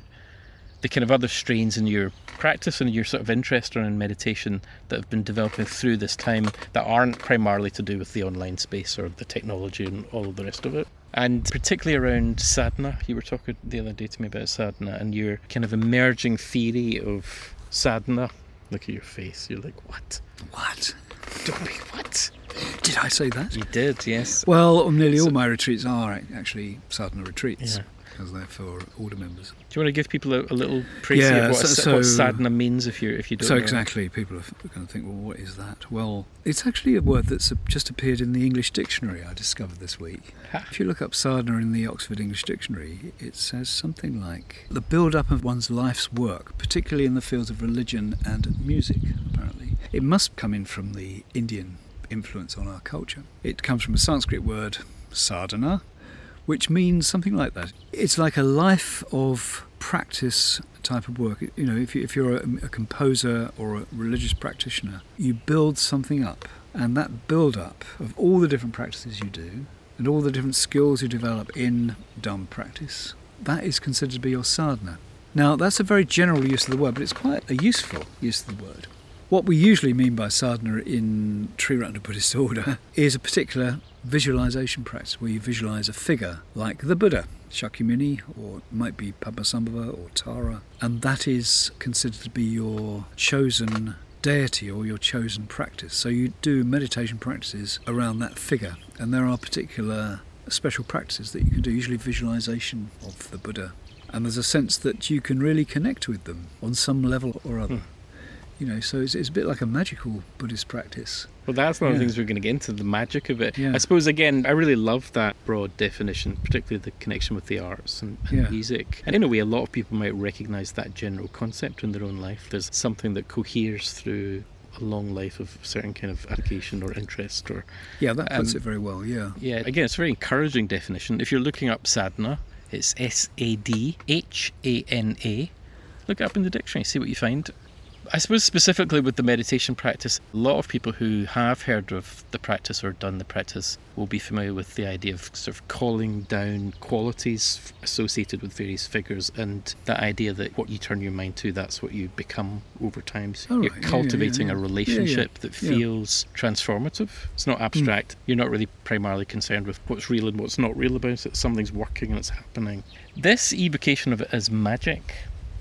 the 0.83 0.89
kind 0.89 1.03
of 1.03 1.11
other 1.11 1.29
strains 1.29 1.77
in 1.77 1.87
your 1.87 2.11
practice 2.27 2.81
and 2.81 2.91
your 2.91 3.05
sort 3.05 3.21
of 3.21 3.31
interest 3.31 3.77
around 3.77 3.99
meditation 3.99 4.63
that 4.89 4.97
have 4.97 5.11
been 5.11 5.23
developing 5.23 5.65
through 5.65 5.97
this 5.97 6.17
time 6.17 6.51
that 6.73 6.85
aren't 6.85 7.19
primarily 7.19 7.71
to 7.71 7.83
do 7.83 7.99
with 7.99 8.13
the 8.13 8.23
online 8.23 8.57
space 8.57 8.99
or 8.99 9.09
the 9.09 9.25
technology 9.25 9.85
and 9.85 10.07
all 10.13 10.29
of 10.29 10.37
the 10.37 10.45
rest 10.45 10.65
of 10.65 10.75
it. 10.75 10.89
And 11.13 11.45
particularly 11.45 11.97
around 11.97 12.41
sadhana, 12.41 12.99
you 13.07 13.15
were 13.15 13.23
talking 13.23 13.57
the 13.65 13.81
other 13.81 13.93
day 13.93 14.07
to 14.07 14.23
me 14.23 14.29
about 14.29 14.49
sadhana 14.49 14.97
and 15.01 15.15
your 15.15 15.41
kind 15.49 15.65
of 15.65 15.73
emerging 15.73 16.37
theory 16.37 17.01
of 17.01 17.55
sadhana. 17.69 18.31
Look 18.71 18.83
at 18.85 18.91
your 18.91 19.03
face, 19.03 19.49
you're 19.51 19.61
like, 19.61 19.89
what? 19.89 20.21
What? 20.53 20.95
Don't 21.51 21.69
what? 21.95 22.31
Did 22.83 22.97
I 22.99 23.09
say 23.09 23.29
that? 23.31 23.55
You 23.57 23.63
did, 23.73 24.07
yes. 24.07 24.45
Well, 24.47 24.91
nearly 24.91 25.19
So- 25.19 25.25
all 25.27 25.31
my 25.31 25.47
retreats 25.47 25.85
are 25.85 26.21
actually 26.35 26.81
sadhana 26.89 27.25
retreats 27.25 27.77
Yeah. 27.77 27.83
because 28.11 28.33
they're 28.33 28.47
for 28.47 28.81
order 28.99 29.17
members. 29.17 29.53
Do 29.71 29.79
you 29.79 29.85
want 29.85 29.89
to 29.89 29.93
give 29.93 30.09
people 30.09 30.35
a, 30.35 30.41
a 30.41 30.55
little 30.55 30.83
précis 31.01 31.17
Yeah, 31.21 31.47
of 31.47 31.53
what, 31.53 31.67
so- 31.67 31.95
what 31.97 32.05
sadhana 32.05 32.51
means 32.51 32.87
if 32.87 33.01
you 33.03 33.11
if 33.11 33.31
you 33.31 33.37
don't 33.37 33.47
So 33.49 33.55
know? 33.55 33.61
exactly, 33.63 34.09
people 34.09 34.37
are 34.39 34.45
going 34.75 34.87
to 34.87 34.93
think, 34.93 35.07
well, 35.07 35.15
what 35.15 35.39
is 35.39 35.57
that? 35.57 35.91
Well, 35.91 36.27
it's 36.45 36.67
actually 36.67 36.97
a 36.97 37.03
word 37.03 37.27
that's 37.27 37.53
just 37.69 37.89
appeared 37.89 38.21
in 38.21 38.33
the 38.33 38.45
English 38.45 38.73
dictionary. 38.73 39.23
I 39.25 39.33
discovered 39.33 39.79
this 39.79 39.99
week. 40.01 40.35
Ha. 40.53 40.67
If 40.71 40.81
you 40.81 40.87
look 40.87 41.01
up 41.01 41.15
sadhana 41.15 41.59
in 41.59 41.73
the 41.73 41.87
Oxford 41.87 42.21
English 42.21 42.43
Dictionary, 42.43 43.13
it 43.21 43.37
says 43.37 43.69
something 43.71 44.21
like 44.21 44.67
the 44.71 44.81
build-up 44.81 45.31
of 45.31 45.45
one's 45.45 45.71
life's 45.71 46.13
work, 46.13 46.59
particularly 46.59 47.07
in 47.07 47.15
the 47.15 47.21
fields 47.23 47.49
of 47.49 47.63
religion 47.63 48.17
and 48.27 48.59
music. 48.67 48.99
Apparently, 49.33 49.70
it 49.93 50.03
must 50.03 50.37
come 50.37 50.55
in 50.55 50.65
from 50.65 50.95
the 50.95 51.25
Indian 51.35 51.79
influence 52.11 52.57
on 52.59 52.67
our 52.67 52.81
culture. 52.81 53.25
It 53.43 53.63
comes 53.63 53.83
from 53.83 53.95
a 53.95 53.99
Sanskrit 53.99 54.43
word, 54.43 54.79
sadhana, 55.13 55.83
which 56.47 56.69
means 56.69 57.07
something 57.07 57.35
like 57.35 57.55
that. 57.55 57.73
It's 57.93 58.19
like 58.19 58.37
a 58.37 58.43
life 58.43 59.05
of 59.13 59.67
practice 59.79 60.61
type 60.83 61.09
of 61.09 61.19
work. 61.19 61.45
You 61.57 61.67
know, 61.67 61.77
if, 61.77 61.95
you, 61.95 62.03
if 62.03 62.17
you're 62.17 62.37
a, 62.37 62.43
a 62.63 62.69
composer 62.69 63.51
or 63.59 63.77
a 63.77 63.87
religious 63.93 64.33
practitioner, 64.33 65.03
you 65.17 65.35
build 65.35 65.79
something 65.79 66.25
up, 66.25 66.49
and 66.75 66.97
that 66.97 67.27
build 67.29 67.57
up 67.57 67.85
of 67.99 68.17
all 68.19 68.39
the 68.39 68.49
different 68.49 68.75
practices 68.75 69.21
you 69.21 69.29
do 69.29 69.67
and 69.99 70.09
all 70.09 70.21
the 70.21 70.31
different 70.31 70.55
skills 70.55 71.03
you 71.03 71.09
develop 71.09 71.55
in 71.57 71.95
dumb 72.21 72.47
practice, 72.49 73.15
that 73.43 73.65
is 73.65 73.79
considered 73.79 74.15
to 74.15 74.21
be 74.21 74.31
your 74.31 74.45
sadhana. 74.45 74.99
Now, 75.35 75.57
that's 75.57 75.79
a 75.79 75.85
very 75.85 76.05
general 76.05 76.47
use 76.47 76.65
of 76.67 76.71
the 76.71 76.83
word, 76.83 76.95
but 76.95 77.03
it's 77.03 77.13
quite 77.13 77.49
a 77.51 77.55
useful 77.55 78.05
use 78.21 78.41
of 78.41 78.57
the 78.57 78.65
word. 78.65 78.87
What 79.31 79.45
we 79.45 79.55
usually 79.55 79.93
mean 79.95 80.17
by 80.17 80.27
sadhana 80.27 80.79
in 80.79 81.51
Triratna 81.57 82.03
Buddhist 82.03 82.35
order 82.35 82.81
is 82.97 83.15
a 83.15 83.21
particular 83.21 83.79
visualization 84.03 84.83
practice 84.83 85.21
where 85.21 85.31
you 85.31 85.39
visualize 85.39 85.89
a 85.89 85.93
figure 85.93 86.41
like 86.57 86.79
the 86.79 86.97
Buddha, 86.97 87.27
Shakyamuni, 87.49 88.23
or 88.37 88.59
it 88.59 88.65
might 88.73 88.97
be 88.97 89.13
Padmasambhava 89.13 89.97
or 89.97 90.11
Tara, 90.17 90.63
and 90.81 91.03
that 91.03 91.29
is 91.29 91.71
considered 91.79 92.21
to 92.23 92.31
be 92.31 92.43
your 92.43 93.05
chosen 93.15 93.95
deity 94.21 94.69
or 94.69 94.85
your 94.85 94.99
chosen 94.99 95.47
practice. 95.47 95.95
So 95.95 96.09
you 96.09 96.33
do 96.43 96.65
meditation 96.65 97.19
practices 97.19 97.79
around 97.87 98.19
that 98.19 98.37
figure, 98.37 98.79
and 98.99 99.15
there 99.15 99.27
are 99.27 99.39
particular 99.39 100.23
special 100.49 100.83
practices 100.83 101.31
that 101.35 101.45
you 101.45 101.53
can 101.53 101.61
do, 101.61 101.71
usually 101.71 101.97
visualization 101.97 102.91
of 103.07 103.31
the 103.31 103.39
Buddha. 103.39 103.75
And 104.09 104.25
there's 104.25 104.37
a 104.37 104.43
sense 104.43 104.77
that 104.79 105.09
you 105.09 105.21
can 105.21 105.39
really 105.39 105.65
connect 105.65 106.09
with 106.09 106.25
them 106.25 106.49
on 106.61 106.75
some 106.75 107.05
level 107.05 107.41
or 107.45 107.61
other. 107.61 107.77
Hmm. 107.77 107.85
You 108.61 108.67
know, 108.67 108.81
so 108.81 109.01
it's, 109.01 109.15
it's 109.15 109.31
a 109.31 109.33
bit 109.33 109.47
like 109.47 109.63
a 109.63 109.67
magical 109.67 110.23
Buddhist 110.39 110.69
practice. 110.69 111.27
Well, 111.47 111.55
that's 111.55 111.81
one 111.81 111.91
of 111.93 111.97
the 111.99 112.05
things 112.05 112.19
we're 112.19 112.25
going 112.25 112.35
to 112.37 112.41
get 112.43 112.51
into 112.51 112.73
the 112.73 112.85
magic 112.85 113.31
of 113.31 113.41
it. 113.41 113.57
Yeah. 113.57 113.73
I 113.75 113.79
suppose 113.79 114.07
again, 114.07 114.45
I 114.47 114.51
really 114.51 114.77
love 114.77 115.11
that 115.15 115.35
broad 115.47 115.75
definition, 115.79 116.37
particularly 116.45 116.83
the 116.83 116.91
connection 117.01 117.35
with 117.35 117.47
the 117.47 117.59
arts 117.59 118.03
and, 118.03 118.19
and 118.29 118.43
Yeah. 118.45 118.51
music. 118.51 119.03
And 119.07 119.17
in 119.17 119.23
a 119.23 119.29
way, 119.29 119.39
a 119.39 119.47
lot 119.47 119.63
of 119.63 119.73
people 119.73 119.97
might 119.97 120.15
recognise 120.15 120.73
that 120.73 120.95
general 120.95 121.29
concept 121.29 121.83
in 121.83 121.93
their 121.93 122.05
own 122.05 122.19
life. 122.19 122.49
There's 122.51 122.69
something 122.73 123.15
that 123.15 123.29
coheres 123.29 123.93
through 123.95 124.45
a 124.79 124.85
long 124.85 125.15
life 125.15 125.41
of 125.41 125.57
certain 125.63 125.95
kind 125.95 126.11
of 126.13 126.27
application 126.31 126.83
or 126.83 126.93
interest 126.93 127.51
or 127.51 127.65
Yeah, 127.99 128.13
that 128.13 128.31
puts 128.31 128.53
Um, 128.53 128.57
it 128.59 128.63
very 128.63 128.79
well, 128.79 129.05
yeah. 129.07 129.31
Yeah, 129.41 129.57
again, 129.65 129.87
it's 129.87 129.95
a 129.95 129.97
very 129.97 130.11
encouraging 130.11 130.67
definition. 130.67 131.21
If 131.21 131.33
you're 131.33 131.41
looking 131.41 131.71
up 131.71 131.87
sadhana, 131.87 132.39
it's 132.71 132.95
S 132.99 133.31
A 133.39 133.57
D 133.57 133.97
H 134.07 134.53
A 134.65 134.85
N 134.89 135.17
A. 135.25 135.51
Look 136.07 136.21
it 136.21 136.25
up 136.25 136.37
in 136.37 136.43
the 136.43 136.51
dictionary, 136.51 136.85
see 136.85 136.99
what 136.99 137.09
you 137.09 137.15
find. 137.17 137.49
I 138.13 138.19
suppose 138.19 138.43
specifically 138.43 139.01
with 139.01 139.15
the 139.15 139.23
meditation 139.23 139.77
practice, 139.77 140.21
a 140.35 140.37
lot 140.37 140.59
of 140.59 140.67
people 140.67 140.93
who 140.93 141.27
have 141.27 141.63
heard 141.63 141.93
of 141.93 142.25
the 142.33 142.41
practice 142.41 142.83
or 142.83 142.93
done 142.93 143.19
the 143.19 143.25
practice 143.25 143.79
will 143.95 144.07
be 144.07 144.19
familiar 144.19 144.53
with 144.53 144.75
the 144.75 144.87
idea 144.87 145.15
of 145.15 145.31
sort 145.33 145.55
of 145.57 145.69
calling 145.69 146.23
down 146.23 146.75
qualities 146.81 147.73
associated 147.85 148.43
with 148.43 148.53
various 148.53 148.87
figures 148.87 149.31
and 149.37 149.77
that 149.85 150.01
idea 150.01 150.33
that 150.33 150.57
what 150.59 150.69
you 150.69 150.79
turn 150.79 151.01
your 151.01 151.13
mind 151.13 151.37
to, 151.37 151.53
that's 151.53 151.83
what 151.83 151.93
you 151.93 152.09
become 152.17 152.63
over 152.83 153.01
time. 153.01 153.35
So 153.35 153.49
Oh, 153.51 153.63
you're 153.63 153.71
right. 153.71 153.81
Yeah, 153.81 153.87
yeah, 153.87 153.89
cultivating 153.89 154.49
yeah. 154.49 154.55
a 154.55 154.57
relationship 154.57 155.35
that 155.39 155.55
feels 155.55 156.27
transformative. 156.35 157.11
It's 157.35 157.47
not 157.47 157.59
hmm. 157.59 157.65
abstract. 157.65 158.17
You're 158.27 158.37
not 158.37 158.51
really 158.51 158.67
primarily 158.83 159.25
concerned 159.25 159.69
with 159.69 159.79
what's 159.87 160.11
real 160.11 160.27
and 160.27 160.41
what's 160.41 160.59
not 160.59 160.77
real 160.77 160.97
about 160.97 161.27
it. 161.27 161.37
Something's 161.37 161.73
working 161.73 162.11
and 162.11 162.19
it's 162.19 162.31
happening. 162.31 162.83
This 163.17 163.53
evocation 163.53 164.13
of 164.13 164.21
it 164.21 164.29
as 164.33 164.51
magic 164.51 165.15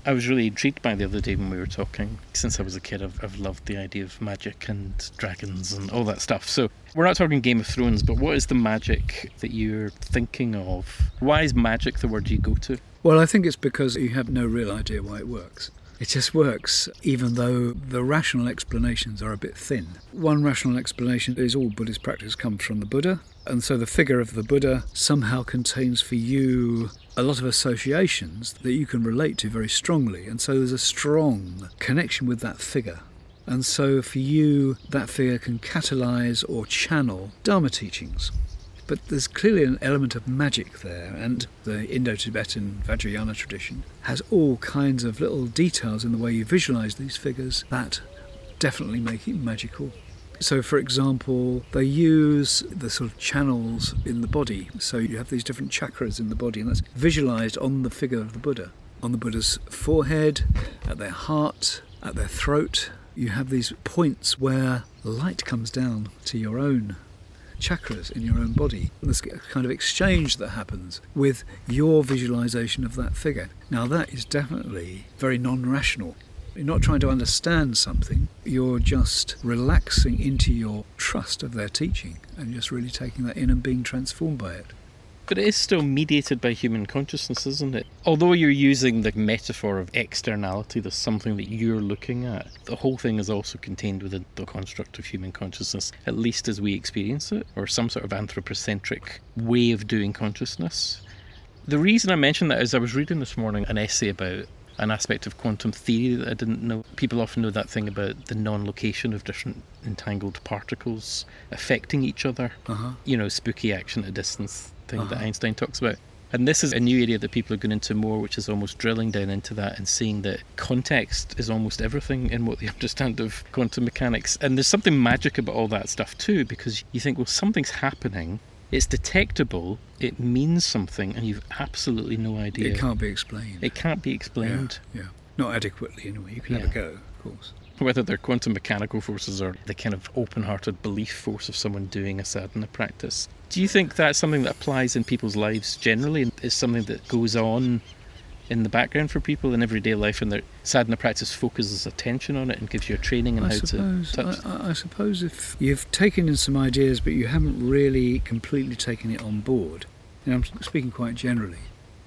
I 0.06 0.12
was 0.12 0.28
really 0.28 0.46
intrigued 0.46 0.80
by 0.80 0.94
the 0.94 1.04
other 1.04 1.20
day 1.20 1.36
when 1.36 1.50
we 1.50 1.58
were 1.58 1.66
talking. 1.66 2.18
Since 2.32 2.58
I 2.58 2.62
was 2.62 2.74
a 2.74 2.80
kid, 2.80 3.02
I've, 3.02 3.22
I've 3.22 3.38
loved 3.38 3.66
the 3.66 3.76
idea 3.76 4.04
of 4.04 4.20
magic 4.20 4.68
and 4.68 5.10
dragons 5.18 5.72
and 5.72 5.90
all 5.90 6.04
that 6.04 6.20
stuff. 6.20 6.48
So 6.48 6.70
we're 6.94 7.04
not 7.04 7.16
talking 7.16 7.40
Game 7.40 7.60
of 7.60 7.66
Thrones, 7.66 8.02
but 8.02 8.16
what 8.16 8.34
is 8.34 8.46
the 8.46 8.54
magic 8.54 9.30
that 9.40 9.52
you're 9.52 9.90
thinking 9.90 10.54
of? 10.54 11.02
Why 11.18 11.42
is 11.42 11.54
magic 11.54 11.98
the 11.98 12.08
word 12.08 12.30
you 12.30 12.38
go 12.38 12.54
to? 12.54 12.78
Well, 13.02 13.18
I 13.18 13.26
think 13.26 13.44
it's 13.44 13.56
because 13.56 13.96
you 13.96 14.10
have 14.10 14.28
no 14.28 14.46
real 14.46 14.72
idea 14.72 15.02
why 15.02 15.18
it 15.18 15.28
works. 15.28 15.70
It 16.00 16.08
just 16.08 16.34
works, 16.34 16.88
even 17.02 17.34
though 17.34 17.72
the 17.72 18.02
rational 18.02 18.48
explanations 18.48 19.22
are 19.22 19.32
a 19.32 19.36
bit 19.36 19.54
thin. 19.54 19.86
One 20.12 20.42
rational 20.42 20.78
explanation 20.78 21.36
is 21.36 21.54
all 21.54 21.68
Buddhist 21.68 22.02
practice 22.02 22.34
comes 22.34 22.64
from 22.64 22.80
the 22.80 22.86
Buddha, 22.86 23.20
and 23.46 23.62
so 23.62 23.76
the 23.76 23.86
figure 23.86 24.18
of 24.18 24.32
the 24.32 24.42
Buddha 24.42 24.84
somehow 24.94 25.42
contains 25.42 26.00
for 26.00 26.14
you 26.14 26.88
a 27.16 27.22
lot 27.22 27.40
of 27.40 27.44
associations 27.44 28.52
that 28.54 28.72
you 28.72 28.86
can 28.86 29.02
relate 29.02 29.36
to 29.38 29.50
very 29.50 29.68
strongly, 29.68 30.26
and 30.26 30.40
so 30.40 30.54
there's 30.54 30.72
a 30.72 30.78
strong 30.78 31.68
connection 31.78 32.26
with 32.26 32.40
that 32.40 32.60
figure. 32.60 33.00
And 33.46 33.66
so 33.66 34.00
for 34.00 34.20
you, 34.20 34.76
that 34.90 35.10
figure 35.10 35.38
can 35.38 35.58
catalyse 35.58 36.44
or 36.48 36.66
channel 36.66 37.32
Dharma 37.42 37.70
teachings. 37.70 38.30
But 38.86 39.06
there's 39.08 39.28
clearly 39.28 39.64
an 39.64 39.78
element 39.80 40.14
of 40.14 40.28
magic 40.28 40.80
there, 40.80 41.14
and 41.14 41.46
the 41.64 41.86
Indo 41.88 42.16
Tibetan 42.16 42.82
Vajrayana 42.86 43.34
tradition 43.34 43.84
has 44.02 44.22
all 44.30 44.56
kinds 44.56 45.04
of 45.04 45.20
little 45.20 45.46
details 45.46 46.04
in 46.04 46.12
the 46.12 46.18
way 46.18 46.32
you 46.32 46.44
visualize 46.44 46.96
these 46.96 47.16
figures 47.16 47.64
that 47.70 48.00
definitely 48.58 49.00
make 49.00 49.26
it 49.26 49.36
magical. 49.36 49.92
So, 50.40 50.62
for 50.62 50.78
example, 50.78 51.62
they 51.72 51.84
use 51.84 52.60
the 52.70 52.88
sort 52.88 53.10
of 53.10 53.18
channels 53.18 53.94
in 54.06 54.22
the 54.22 54.26
body. 54.26 54.70
So, 54.78 54.96
you 54.96 55.18
have 55.18 55.28
these 55.28 55.44
different 55.44 55.70
chakras 55.70 56.18
in 56.18 56.30
the 56.30 56.34
body, 56.34 56.60
and 56.60 56.70
that's 56.70 56.80
visualized 56.96 57.58
on 57.58 57.82
the 57.82 57.90
figure 57.90 58.20
of 58.20 58.32
the 58.32 58.38
Buddha. 58.38 58.72
On 59.02 59.12
the 59.12 59.18
Buddha's 59.18 59.58
forehead, 59.68 60.44
at 60.88 60.96
their 60.96 61.10
heart, 61.10 61.82
at 62.02 62.14
their 62.14 62.26
throat, 62.26 62.90
you 63.14 63.28
have 63.28 63.50
these 63.50 63.74
points 63.84 64.38
where 64.38 64.84
light 65.04 65.44
comes 65.44 65.70
down 65.70 66.08
to 66.24 66.38
your 66.38 66.58
own 66.58 66.96
chakras 67.60 68.10
in 68.10 68.22
your 68.22 68.36
own 68.38 68.52
body. 68.52 68.90
There's 69.02 69.20
a 69.20 69.38
kind 69.50 69.66
of 69.66 69.70
exchange 69.70 70.38
that 70.38 70.50
happens 70.50 71.02
with 71.14 71.44
your 71.68 72.02
visualization 72.02 72.84
of 72.84 72.96
that 72.96 73.14
figure. 73.14 73.50
Now, 73.70 73.86
that 73.86 74.12
is 74.14 74.24
definitely 74.24 75.04
very 75.18 75.36
non 75.36 75.70
rational. 75.70 76.16
You're 76.60 76.66
not 76.66 76.82
trying 76.82 77.00
to 77.00 77.08
understand 77.08 77.78
something, 77.78 78.28
you're 78.44 78.80
just 78.80 79.36
relaxing 79.42 80.20
into 80.20 80.52
your 80.52 80.84
trust 80.98 81.42
of 81.42 81.54
their 81.54 81.70
teaching 81.70 82.18
and 82.36 82.52
just 82.52 82.70
really 82.70 82.90
taking 82.90 83.24
that 83.24 83.38
in 83.38 83.48
and 83.48 83.62
being 83.62 83.82
transformed 83.82 84.36
by 84.36 84.56
it. 84.56 84.66
But 85.24 85.38
it 85.38 85.46
is 85.46 85.56
still 85.56 85.80
mediated 85.80 86.38
by 86.38 86.52
human 86.52 86.84
consciousness, 86.84 87.46
isn't 87.46 87.74
it? 87.74 87.86
Although 88.04 88.34
you're 88.34 88.50
using 88.50 89.00
the 89.00 89.12
metaphor 89.12 89.78
of 89.78 89.88
externality, 89.94 90.80
there's 90.80 90.94
something 90.94 91.38
that 91.38 91.48
you're 91.48 91.80
looking 91.80 92.26
at. 92.26 92.48
The 92.66 92.76
whole 92.76 92.98
thing 92.98 93.18
is 93.18 93.30
also 93.30 93.56
contained 93.56 94.02
within 94.02 94.26
the 94.34 94.44
construct 94.44 94.98
of 94.98 95.06
human 95.06 95.32
consciousness, 95.32 95.92
at 96.06 96.18
least 96.18 96.46
as 96.46 96.60
we 96.60 96.74
experience 96.74 97.32
it, 97.32 97.46
or 97.56 97.66
some 97.66 97.88
sort 97.88 98.04
of 98.04 98.12
anthropocentric 98.12 99.22
way 99.34 99.70
of 99.70 99.88
doing 99.88 100.12
consciousness. 100.12 101.00
The 101.66 101.78
reason 101.78 102.10
I 102.10 102.16
mention 102.16 102.48
that 102.48 102.60
is 102.60 102.74
I 102.74 102.78
was 102.78 102.94
reading 102.94 103.18
this 103.18 103.38
morning 103.38 103.64
an 103.68 103.78
essay 103.78 104.10
about 104.10 104.44
an 104.80 104.90
aspect 104.90 105.26
of 105.26 105.38
quantum 105.38 105.72
theory 105.72 106.16
that 106.16 106.28
I 106.28 106.34
didn't 106.34 106.62
know. 106.62 106.84
People 106.96 107.20
often 107.20 107.42
know 107.42 107.50
that 107.50 107.70
thing 107.70 107.86
about 107.86 108.26
the 108.26 108.34
non 108.34 108.64
location 108.66 109.12
of 109.12 109.24
different 109.24 109.62
entangled 109.86 110.42
particles 110.44 111.24
affecting 111.50 112.02
each 112.02 112.26
other. 112.26 112.52
Uh-huh. 112.66 112.92
You 113.04 113.16
know, 113.16 113.28
spooky 113.28 113.72
action 113.72 114.02
at 114.02 114.08
a 114.08 114.12
distance 114.12 114.72
thing 114.88 115.00
that 115.08 115.12
Uh-huh. 115.16 115.24
Einstein 115.24 115.54
talks 115.54 115.78
about. 115.78 115.96
And 116.32 116.46
this 116.46 116.62
is 116.62 116.72
a 116.72 116.78
new 116.78 117.02
area 117.02 117.18
that 117.18 117.32
people 117.32 117.54
are 117.54 117.56
going 117.56 117.72
into 117.72 117.92
more, 117.92 118.20
which 118.20 118.38
is 118.38 118.48
almost 118.48 118.78
drilling 118.78 119.10
down 119.10 119.30
into 119.30 119.52
that 119.54 119.76
and 119.78 119.88
seeing 119.88 120.22
that 120.22 120.40
context 120.54 121.34
is 121.38 121.50
almost 121.50 121.82
everything 121.82 122.30
in 122.30 122.46
what 122.46 122.60
they 122.60 122.68
understand 122.76 123.18
of 123.20 123.44
quantum 123.50 123.84
mechanics. 123.84 124.38
And 124.40 124.56
there's 124.56 124.68
something 124.68 125.02
magic 125.02 125.38
about 125.38 125.56
all 125.56 125.66
that 125.68 125.88
stuff 125.88 126.16
too, 126.18 126.44
because 126.44 126.84
you 126.92 127.00
think, 127.00 127.18
well, 127.18 127.26
something's 127.26 127.70
happening, 127.70 128.38
it's 128.70 128.86
detectable, 128.86 129.78
it 129.98 130.20
means 130.20 130.64
something, 130.64 131.14
and 131.16 131.26
you've 131.26 131.44
absolutely 131.58 132.16
no 132.16 132.36
idea. 132.36 132.72
It 132.72 132.78
can't 132.78 132.98
be 132.98 133.08
explained. 133.08 133.58
It 133.62 133.74
can't 133.74 134.02
be 134.02 134.12
explained. 134.12 134.78
Yeah, 134.94 135.02
yeah. 135.02 135.08
Not 135.36 135.54
adequately, 135.54 136.08
anyway. 136.08 136.34
You 136.34 136.40
can 136.40 136.56
have 136.60 136.70
a 136.70 136.74
go, 136.74 136.86
of 136.88 137.22
course. 137.22 137.52
Whether 137.78 138.02
they're 138.02 138.18
quantum 138.18 138.52
mechanical 138.52 139.00
forces 139.00 139.40
or 139.40 139.56
the 139.64 139.74
kind 139.74 139.94
of 139.94 140.10
open 140.14 140.42
hearted 140.42 140.82
belief 140.82 141.18
force 141.18 141.48
of 141.48 141.56
someone 141.56 141.86
doing 141.86 142.20
a 142.20 142.24
sadhana 142.24 142.66
practice. 142.66 143.26
Do 143.48 143.62
you 143.62 143.68
think 143.68 143.96
that's 143.96 144.18
something 144.18 144.42
that 144.42 144.52
applies 144.52 144.96
in 144.96 145.04
people's 145.04 145.34
lives 145.34 145.76
generally? 145.76 146.22
and 146.22 146.32
Is 146.42 146.52
something 146.52 146.82
that 146.84 147.08
goes 147.08 147.36
on 147.36 147.80
in 148.50 148.64
the 148.64 148.68
background 148.68 149.10
for 149.10 149.20
people 149.20 149.54
in 149.54 149.62
everyday 149.62 149.94
life 149.94 150.20
and 150.20 150.30
their 150.32 150.42
sadhana 150.64 150.96
practice 150.96 151.32
focuses 151.32 151.86
attention 151.86 152.36
on 152.36 152.50
it 152.50 152.58
and 152.58 152.68
gives 152.68 152.88
you 152.88 152.96
a 152.96 152.98
training 152.98 153.38
in 153.38 153.44
I 153.44 153.48
how 153.48 153.54
suppose. 153.54 154.10
to 154.12 154.22
touch 154.24 154.44
I, 154.44 154.50
I- 154.56 154.68
I 154.70 154.72
suppose 154.72 155.22
if 155.22 155.56
you've 155.60 155.90
taken 155.92 156.28
in 156.28 156.36
some 156.36 156.56
ideas, 156.56 156.98
but 157.00 157.12
you 157.12 157.28
haven't 157.28 157.66
really 157.66 158.18
completely 158.18 158.74
taken 158.76 159.10
it 159.12 159.22
on 159.22 159.40
board, 159.40 159.86
and 160.26 160.34
I'm 160.34 160.44
speaking 160.62 160.90
quite 160.90 161.14
generally, 161.14 161.58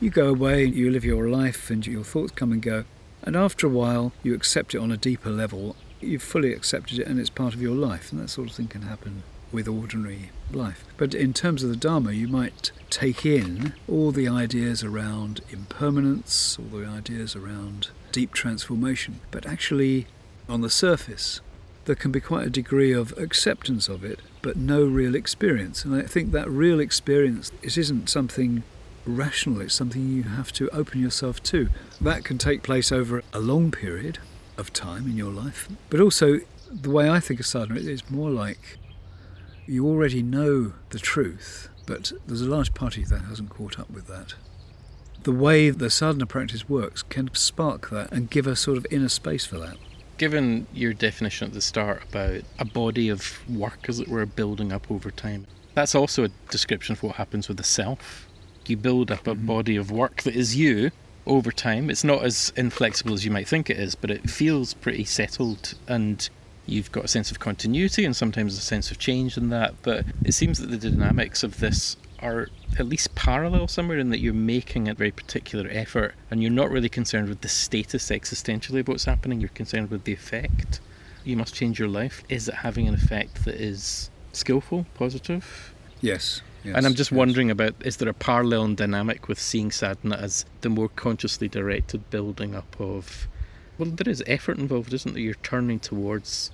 you 0.02 0.10
go 0.10 0.28
away, 0.28 0.66
and 0.66 0.76
you 0.76 0.92
live 0.92 1.06
your 1.06 1.30
life, 1.30 1.70
and 1.70 1.88
your 1.88 2.04
thoughts 2.04 2.34
come 2.34 2.52
and 2.52 2.62
go, 2.62 2.84
and 3.24 3.36
after 3.38 3.66
a 3.66 3.70
while, 3.70 4.12
you 4.22 4.34
accept 4.36 4.76
it 4.76 4.80
on 4.80 4.92
a 4.92 4.98
deeper 4.98 5.30
level. 5.30 5.78
You've 6.02 6.22
fully 6.24 6.52
accepted 6.54 7.00
it, 7.00 7.08
and 7.08 7.20
it's 7.22 7.30
part 7.30 7.54
of 7.54 7.62
your 7.62 7.74
life, 7.76 8.12
and 8.12 8.20
that 8.20 8.28
sort 8.30 8.50
of 8.50 8.56
thing 8.56 8.68
can 8.68 8.82
happen 8.82 9.24
with 9.54 9.68
ordinary 9.68 10.32
life. 10.52 10.84
But 10.98 11.14
in 11.14 11.34
terms 11.34 11.64
of 11.64 11.70
the 11.70 11.78
Dharma, 11.78 12.12
you 12.12 12.28
might 12.28 12.72
take 12.90 13.26
in 13.26 13.74
all 13.88 14.12
the 14.12 14.28
ideas 14.28 14.84
around 14.84 15.42
impermanence, 15.50 16.58
all 16.60 16.80
the 16.80 16.86
ideas 16.86 17.36
around 17.36 17.90
deep 18.12 18.34
transformation, 18.34 19.22
but 19.32 19.46
actually, 19.46 20.08
on 20.50 20.62
the 20.62 20.70
surface, 20.70 21.40
there 21.86 21.96
can 21.96 22.12
be 22.12 22.20
quite 22.20 22.48
a 22.48 22.50
degree 22.50 22.92
of 22.92 23.18
acceptance 23.18 23.88
of 23.88 24.04
it, 24.04 24.20
but 24.42 24.56
no 24.56 24.86
real 24.86 25.16
experience. 25.16 25.84
And 25.84 25.96
I 25.96 26.04
think 26.04 26.32
that 26.32 26.50
real 26.50 26.80
experience 26.80 27.52
it 27.62 27.78
isn't 27.78 28.10
something 28.10 28.64
rational, 29.06 29.62
it's 29.62 29.74
something 29.74 30.08
you 30.08 30.24
have 30.24 30.52
to 30.54 30.70
open 30.70 31.02
yourself 31.02 31.44
to. 31.44 31.70
That 32.00 32.24
can 32.24 32.38
take 32.38 32.64
place 32.64 32.92
over 32.92 33.22
a 33.34 33.40
long 33.40 33.72
period 33.72 34.20
of 34.58 34.72
time 34.72 35.08
in 35.08 35.18
your 35.18 35.32
life, 35.32 35.68
but 35.90 36.00
also 36.00 36.40
the 36.72 36.90
way 36.90 37.10
I 37.10 37.20
think 37.20 37.40
of 37.40 37.46
sadhana 37.46 37.80
is 37.80 38.10
more 38.10 38.30
like 38.30 38.78
you 39.66 39.88
already 39.88 40.22
know 40.24 40.74
the 40.90 41.00
truth, 41.00 41.70
but 41.86 42.12
there's 42.28 42.42
a 42.42 42.50
large 42.50 42.74
part 42.74 42.94
of 42.96 43.00
you 43.00 43.06
that 43.08 43.24
hasn't 43.24 43.50
caught 43.50 43.80
up 43.80 43.90
with 43.90 44.08
that. 44.08 44.36
The 45.24 45.32
way 45.32 45.70
the 45.70 45.90
sadhana 45.90 46.26
practice 46.26 46.68
works 46.68 47.02
can 47.04 47.30
spark 47.34 47.90
that 47.90 48.12
and 48.12 48.30
give 48.30 48.46
a 48.46 48.56
sort 48.56 48.78
of 48.78 48.86
inner 48.92 49.10
space 49.10 49.46
for 49.46 49.58
that. 49.60 49.78
Given 50.18 50.68
your 50.74 50.94
definition 50.94 51.48
at 51.48 51.54
the 51.54 51.62
start 51.62 52.04
about 52.10 52.42
a 52.60 52.66
body 52.66 53.10
of 53.10 53.40
work, 53.50 53.86
as 53.88 54.00
it 54.00 54.08
were, 54.10 54.26
building 54.26 54.72
up 54.72 54.92
over 54.92 55.12
time, 55.12 55.48
that's 55.76 55.96
also 55.96 56.26
a 56.26 56.30
description 56.50 56.94
of 56.94 57.02
what 57.04 57.16
happens 57.16 57.48
with 57.48 57.58
the 57.58 57.64
self. 57.64 58.28
You 58.68 58.78
build 58.78 59.12
up 59.12 59.28
a 59.28 59.36
Mhm. 59.36 59.46
body 59.46 59.76
of 59.76 59.92
work 59.92 60.22
that 60.24 60.36
is 60.36 60.56
you 60.56 60.92
over 61.26 61.52
time. 61.52 61.90
It's 61.90 62.04
not 62.04 62.24
as 62.24 62.52
inflexible 62.56 63.14
as 63.14 63.26
you 63.26 63.32
might 63.32 63.48
think 63.48 63.70
it 63.70 63.78
is, 63.80 63.96
but 63.96 64.12
it 64.12 64.30
feels 64.30 64.74
pretty 64.74 65.06
settled 65.06 65.74
and 65.88 66.30
you've 66.66 66.92
got 66.92 67.06
a 67.06 67.08
sense 67.08 67.32
of 67.32 67.40
continuity 67.40 68.06
and 68.06 68.16
sometimes 68.16 68.58
a 68.58 68.62
sense 68.62 68.92
of 68.92 68.98
change 68.98 69.38
in 69.38 69.50
that. 69.50 69.74
But 69.82 70.06
it 70.24 70.34
seems 70.34 70.60
that 70.60 70.68
the 70.68 70.78
dynamics 70.78 71.44
of 71.44 71.60
this 71.60 71.98
are 72.20 72.48
at 72.80 72.86
least 72.86 73.14
parallel 73.16 73.68
somewhere 73.68 73.98
in 73.98 74.10
that 74.10 74.20
you're 74.20 74.34
making 74.34 74.88
a 74.88 74.94
very 74.94 75.12
particular 75.12 75.70
effort 75.70 76.16
and 76.32 76.42
you're 76.42 76.52
not 76.52 76.72
really 76.72 76.90
concerned 76.90 77.28
with 77.28 77.42
the 77.42 77.50
status 77.50 78.10
existentially 78.10 78.80
of 78.80 78.88
what's 78.88 79.06
happening, 79.06 79.42
you're 79.42 79.50
concerned 79.50 79.92
with 79.92 80.06
the 80.06 80.14
effect. 80.14 80.80
You 81.26 81.38
must 81.38 81.54
change 81.54 81.80
your 81.80 81.90
life. 81.90 82.24
Is 82.30 82.48
it 82.48 82.56
having 82.56 82.88
an 82.88 82.94
effect 82.94 83.46
that 83.46 83.56
is 83.56 84.10
skillful, 84.32 84.86
positive? 84.94 85.74
Yes. 86.02 86.42
yes 86.64 86.76
and 86.76 86.86
I'm 86.86 86.96
just 86.96 87.12
yes. 87.12 87.18
wondering 87.18 87.52
about 87.52 87.76
is 87.82 87.98
there 87.98 88.10
a 88.10 88.14
parallel 88.14 88.64
and 88.64 88.78
dynamic 88.78 89.28
with 89.28 89.40
seeing 89.40 89.72
sadhana 89.72 90.16
as 90.16 90.46
the 90.62 90.70
more 90.70 90.90
consciously 90.90 91.48
directed 91.48 92.10
building 92.10 92.56
up 92.56 92.76
of 92.80 93.28
well 93.78 93.90
there 93.90 94.12
is 94.12 94.24
effort 94.28 94.58
involved, 94.58 94.94
isn't 94.94 95.14
there? 95.14 95.22
You're 95.22 95.34
turning 95.36 95.80
towards 95.80 96.52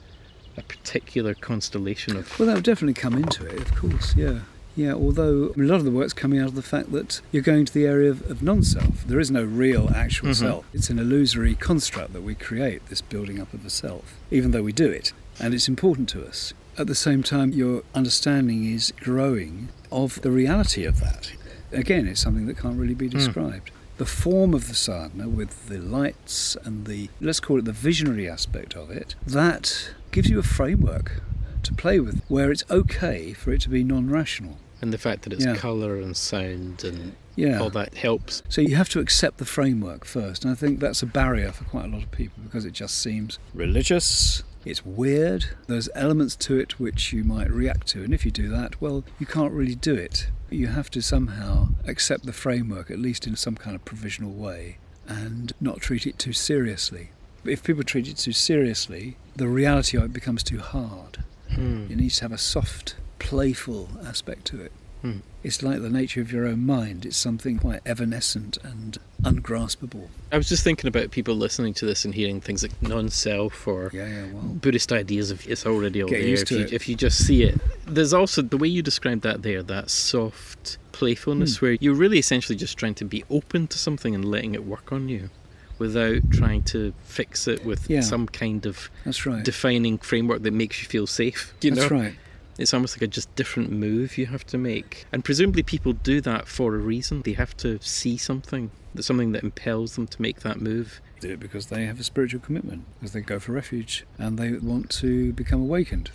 a 0.57 0.61
particular 0.63 1.33
constellation 1.33 2.15
of 2.17 2.37
Well, 2.39 2.47
that 2.47 2.55
would 2.55 2.63
definitely 2.63 2.93
come 2.95 3.15
into 3.15 3.45
it, 3.45 3.59
of 3.61 3.75
course, 3.75 4.15
yeah. 4.15 4.39
Yeah, 4.75 4.93
although 4.93 5.51
a 5.57 5.61
lot 5.61 5.75
of 5.75 5.83
the 5.83 5.91
work's 5.91 6.13
coming 6.13 6.39
out 6.39 6.47
of 6.47 6.55
the 6.55 6.61
fact 6.61 6.91
that 6.93 7.19
you're 7.31 7.43
going 7.43 7.65
to 7.65 7.73
the 7.73 7.85
area 7.85 8.11
of, 8.11 8.29
of 8.29 8.41
non 8.41 8.63
self. 8.63 9.03
There 9.05 9.19
is 9.19 9.29
no 9.29 9.43
real 9.43 9.89
actual 9.93 10.29
Mhm. 10.29 10.35
self. 10.35 10.65
It's 10.73 10.89
an 10.89 10.99
illusory 10.99 11.55
construct 11.55 12.13
that 12.13 12.21
we 12.21 12.33
create, 12.35 12.85
this 12.87 13.01
building 13.01 13.41
up 13.41 13.53
of 13.53 13.65
a 13.65 13.69
self, 13.69 14.13
even 14.31 14.51
though 14.51 14.63
we 14.63 14.71
do 14.71 14.89
it. 14.89 15.11
And 15.39 15.53
it's 15.53 15.67
important 15.67 16.07
to 16.09 16.25
us. 16.25 16.53
At 16.77 16.87
the 16.87 16.95
same 16.95 17.23
time, 17.23 17.51
your 17.51 17.83
understanding 17.93 18.71
is 18.71 18.93
growing 19.01 19.69
of 19.91 20.21
the 20.21 20.31
reality 20.31 20.85
of 20.85 20.99
that. 21.01 21.31
Again, 21.73 22.07
it's 22.07 22.21
something 22.21 22.45
that 22.47 22.57
can't 22.57 22.77
really 22.79 22.93
be 22.95 23.07
Hmm. 23.07 23.17
described. 23.17 23.71
The 23.99 24.05
form 24.05 24.53
of 24.53 24.69
the 24.69 24.75
sadhana, 24.75 25.27
with 25.27 25.67
the 25.67 25.77
lights 25.77 26.55
and 26.63 26.85
the, 26.87 27.09
let's 27.19 27.41
call 27.41 27.59
it 27.59 27.65
the 27.65 27.73
visionary 27.73 28.29
aspect 28.29 28.73
of 28.75 28.89
it, 28.89 29.15
that 29.27 29.91
gives 30.11 30.29
you 30.29 30.39
a 30.39 30.43
framework 30.43 31.21
to 31.63 31.73
play 31.73 31.99
with 31.99 32.23
where 32.29 32.49
it's 32.49 32.63
okay 32.71 33.33
for 33.33 33.51
it 33.51 33.59
to 33.61 33.69
be 33.69 33.83
non 33.83 34.09
rational. 34.09 34.57
And 34.81 34.93
the 34.93 34.97
fact 34.97 35.23
that 35.23 35.33
it's 35.33 35.43
Yeah. 35.43 35.55
colour 35.57 35.97
and 35.99 36.15
sound 36.15 36.85
and 36.85 37.17
Yeah. 37.35 37.59
all 37.59 37.69
that 37.71 37.95
helps. 37.95 38.41
So 38.47 38.61
you 38.61 38.77
have 38.77 38.87
to 38.91 39.01
accept 39.01 39.37
the 39.37 39.43
framework 39.45 40.05
first. 40.05 40.45
And 40.45 40.51
I 40.53 40.55
think 40.55 40.79
that's 40.79 41.03
a 41.03 41.05
barrier 41.05 41.51
for 41.51 41.65
quite 41.65 41.83
a 41.83 41.89
lot 41.89 42.01
of 42.03 42.11
people 42.11 42.41
because 42.41 42.63
it 42.63 42.71
just 42.71 42.97
seems 42.99 43.37
religious, 43.53 44.43
it's 44.63 44.85
weird, 44.85 45.45
there's 45.67 45.89
elements 45.93 46.37
to 46.37 46.57
it 46.57 46.79
which 46.79 47.11
you 47.11 47.25
might 47.25 47.51
react 47.51 47.87
to. 47.87 48.03
And 48.05 48.13
if 48.13 48.23
you 48.23 48.31
do 48.31 48.47
that, 48.47 48.79
well, 48.81 49.03
you 49.19 49.25
can't 49.25 49.51
really 49.51 49.75
do 49.75 49.93
it. 49.93 50.29
You 50.51 50.67
have 50.67 50.89
to 50.91 51.01
somehow 51.01 51.69
accept 51.85 52.25
the 52.25 52.33
framework, 52.33 52.89
at 52.89 52.99
least 52.99 53.27
in 53.27 53.35
some 53.35 53.55
kind 53.55 53.75
of 53.75 53.85
provisional 53.85 54.31
way, 54.31 54.77
and 55.07 55.53
not 55.61 55.79
treat 55.79 56.07
it 56.07 56.17
too 56.17 56.33
seriously. 56.33 57.09
If 57.45 57.63
people 57.63 57.83
treat 57.83 58.07
it 58.07 58.17
too 58.17 58.33
seriously, 58.33 59.15
the 59.35 59.47
reality 59.47 59.97
of 59.97 60.03
it 60.03 60.13
becomes 60.13 60.43
too 60.43 60.59
hard. 60.59 61.23
Hmm. 61.53 61.85
It 61.89 61.97
needs 61.97 62.17
to 62.17 62.25
have 62.25 62.31
a 62.31 62.37
soft, 62.37 62.95
playful 63.17 63.89
aspect 64.05 64.45
to 64.45 64.61
it. 64.61 64.71
Hmm. 65.01 65.17
It's 65.43 65.63
like 65.63 65.81
the 65.81 65.89
nature 65.89 66.19
of 66.19 66.31
your 66.33 66.45
own 66.45 66.65
mind. 66.65 67.05
It's 67.05 67.15
something 67.15 67.59
quite 67.59 67.79
evanescent 67.85 68.57
and 68.63 68.97
ungraspable. 69.23 70.09
I 70.31 70.37
was 70.37 70.49
just 70.49 70.63
thinking 70.63 70.87
about 70.89 71.11
people 71.11 71.35
listening 71.35 71.73
to 71.75 71.85
this 71.85 72.03
and 72.03 72.13
hearing 72.13 72.41
things 72.41 72.63
like 72.63 72.81
non-self 72.81 73.65
or 73.67 73.89
Yeah, 73.93 74.07
yeah, 74.07 74.25
well. 74.33 74.41
Buddhist 74.43 74.91
ideas 74.91 75.31
of 75.31 75.47
it's 75.47 75.65
already 75.65 76.03
all 76.03 76.09
Get 76.09 76.19
there. 76.19 76.27
used 76.29 76.43
if, 76.43 76.47
to 76.49 76.55
you, 76.59 76.65
it. 76.65 76.73
if 76.73 76.89
you 76.89 76.95
just 76.95 77.25
see 77.25 77.43
it, 77.43 77.59
there's 77.87 78.13
also 78.13 78.41
the 78.41 78.57
way 78.57 78.67
you 78.67 78.81
described 78.81 79.21
that 79.23 79.41
there, 79.43 79.63
that 79.63 79.89
soft 79.89 80.77
playfulness, 80.91 81.57
Hmm. 81.57 81.65
where 81.65 81.77
you're 81.79 81.95
really 81.95 82.19
essentially 82.19 82.57
just 82.57 82.77
trying 82.77 82.95
to 82.95 83.05
be 83.05 83.23
open 83.29 83.67
to 83.67 83.77
something 83.77 84.13
and 84.13 84.25
letting 84.25 84.53
it 84.55 84.65
work 84.65 84.91
on 84.91 85.07
you, 85.07 85.29
without 85.77 86.29
trying 86.31 86.63
to 86.63 86.93
fix 87.05 87.47
it 87.47 87.63
with 87.65 87.89
Yeah. 87.89 88.01
some 88.01 88.27
kind 88.27 88.65
of 88.65 88.89
That's 89.05 89.25
right. 89.25 89.45
defining 89.45 89.97
framework 89.99 90.41
that 90.43 90.51
makes 90.51 90.81
you 90.81 90.89
feel 90.89 91.07
safe. 91.07 91.53
You 91.61 91.71
That's 91.71 91.89
know, 91.89 91.97
right. 91.97 92.15
It's 92.59 92.73
almost 92.73 92.97
like 92.97 93.01
a 93.01 93.07
just 93.07 93.33
different 93.35 93.71
move 93.71 94.17
you 94.17 94.25
have 94.27 94.45
to 94.47 94.57
make, 94.57 95.05
and 95.11 95.23
presumably 95.23 95.63
people 95.63 95.93
do 95.93 96.19
that 96.21 96.47
for 96.47 96.75
a 96.75 96.77
reason. 96.77 97.21
They 97.21 97.33
have 97.33 97.55
to 97.57 97.79
see 97.81 98.17
something, 98.17 98.69
something 98.99 99.31
that 99.31 99.43
impels 99.43 99.95
them 99.95 100.07
to 100.07 100.21
make 100.21 100.41
that 100.41 100.59
move. 100.59 101.01
Do 101.21 101.31
it 101.31 101.39
because 101.39 101.67
they 101.67 101.85
have 101.85 101.99
a 101.99 102.03
spiritual 102.03 102.41
commitment, 102.41 102.83
because 102.99 103.13
they 103.13 103.21
go 103.21 103.39
for 103.39 103.53
refuge 103.53 104.05
and 104.17 104.37
they 104.37 104.51
want 104.51 104.89
to 104.91 105.31
become 105.33 105.61
awakened. 105.61 106.11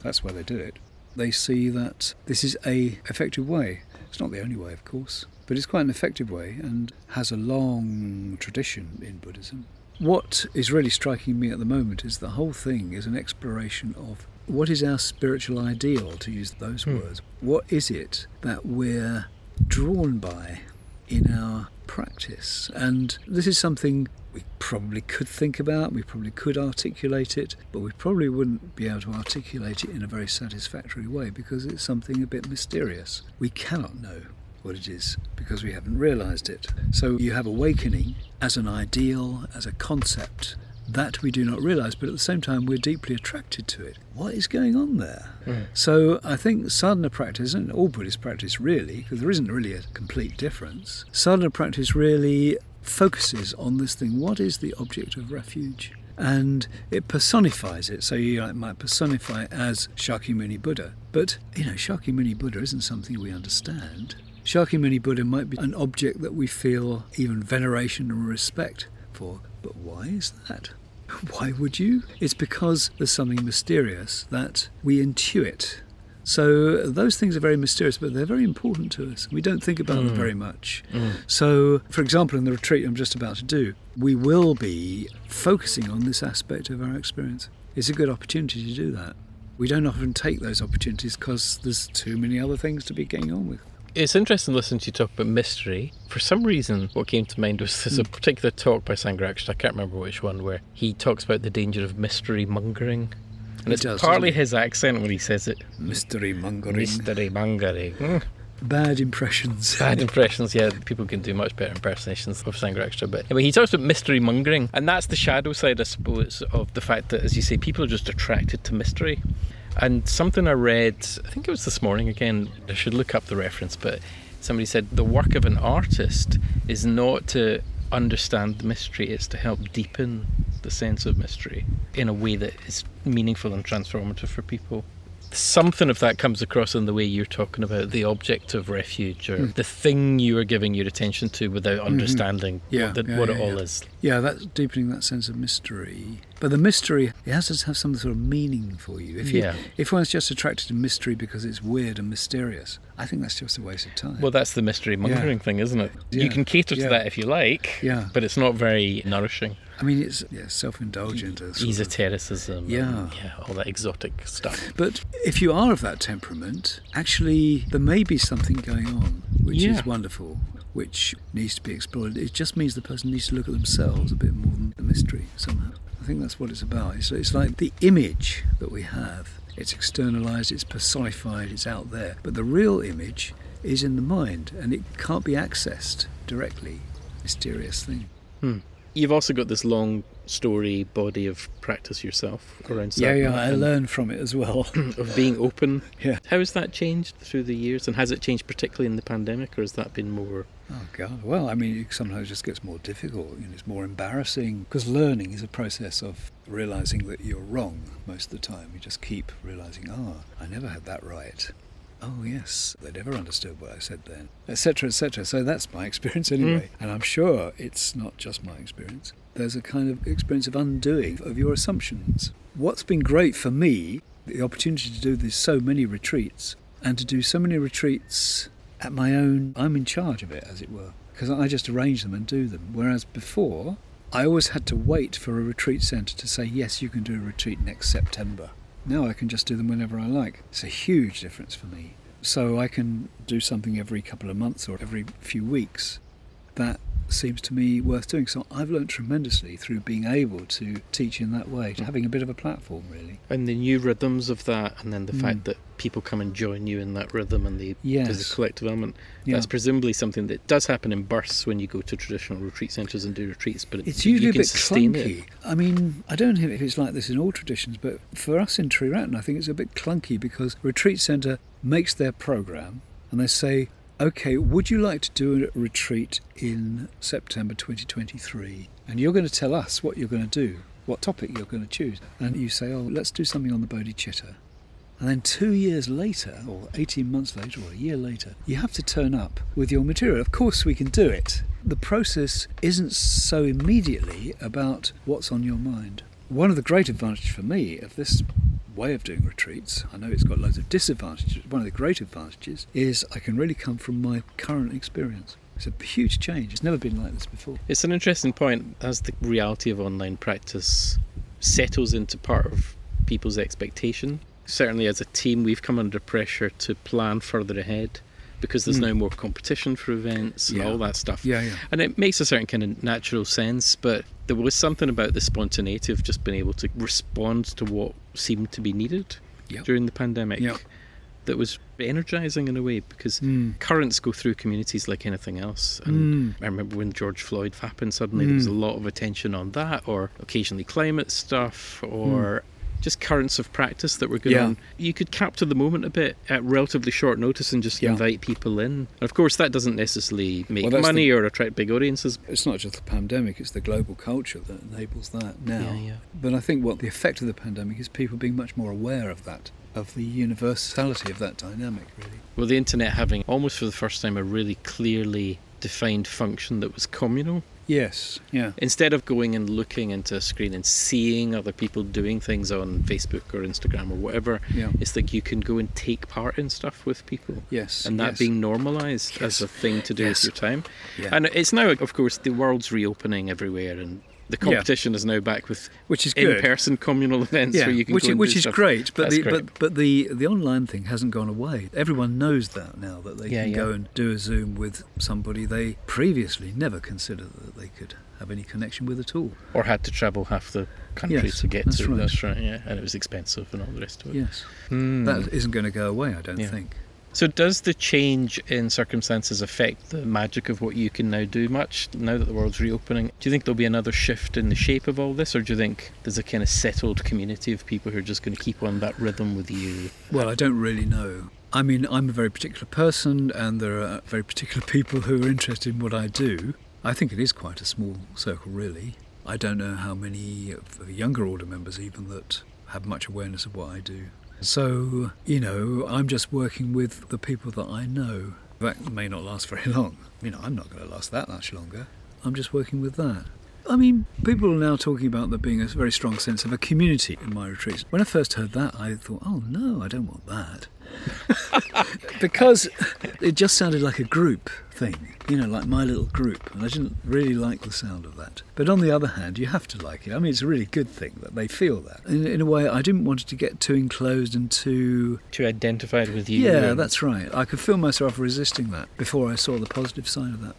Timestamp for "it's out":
181.50-181.92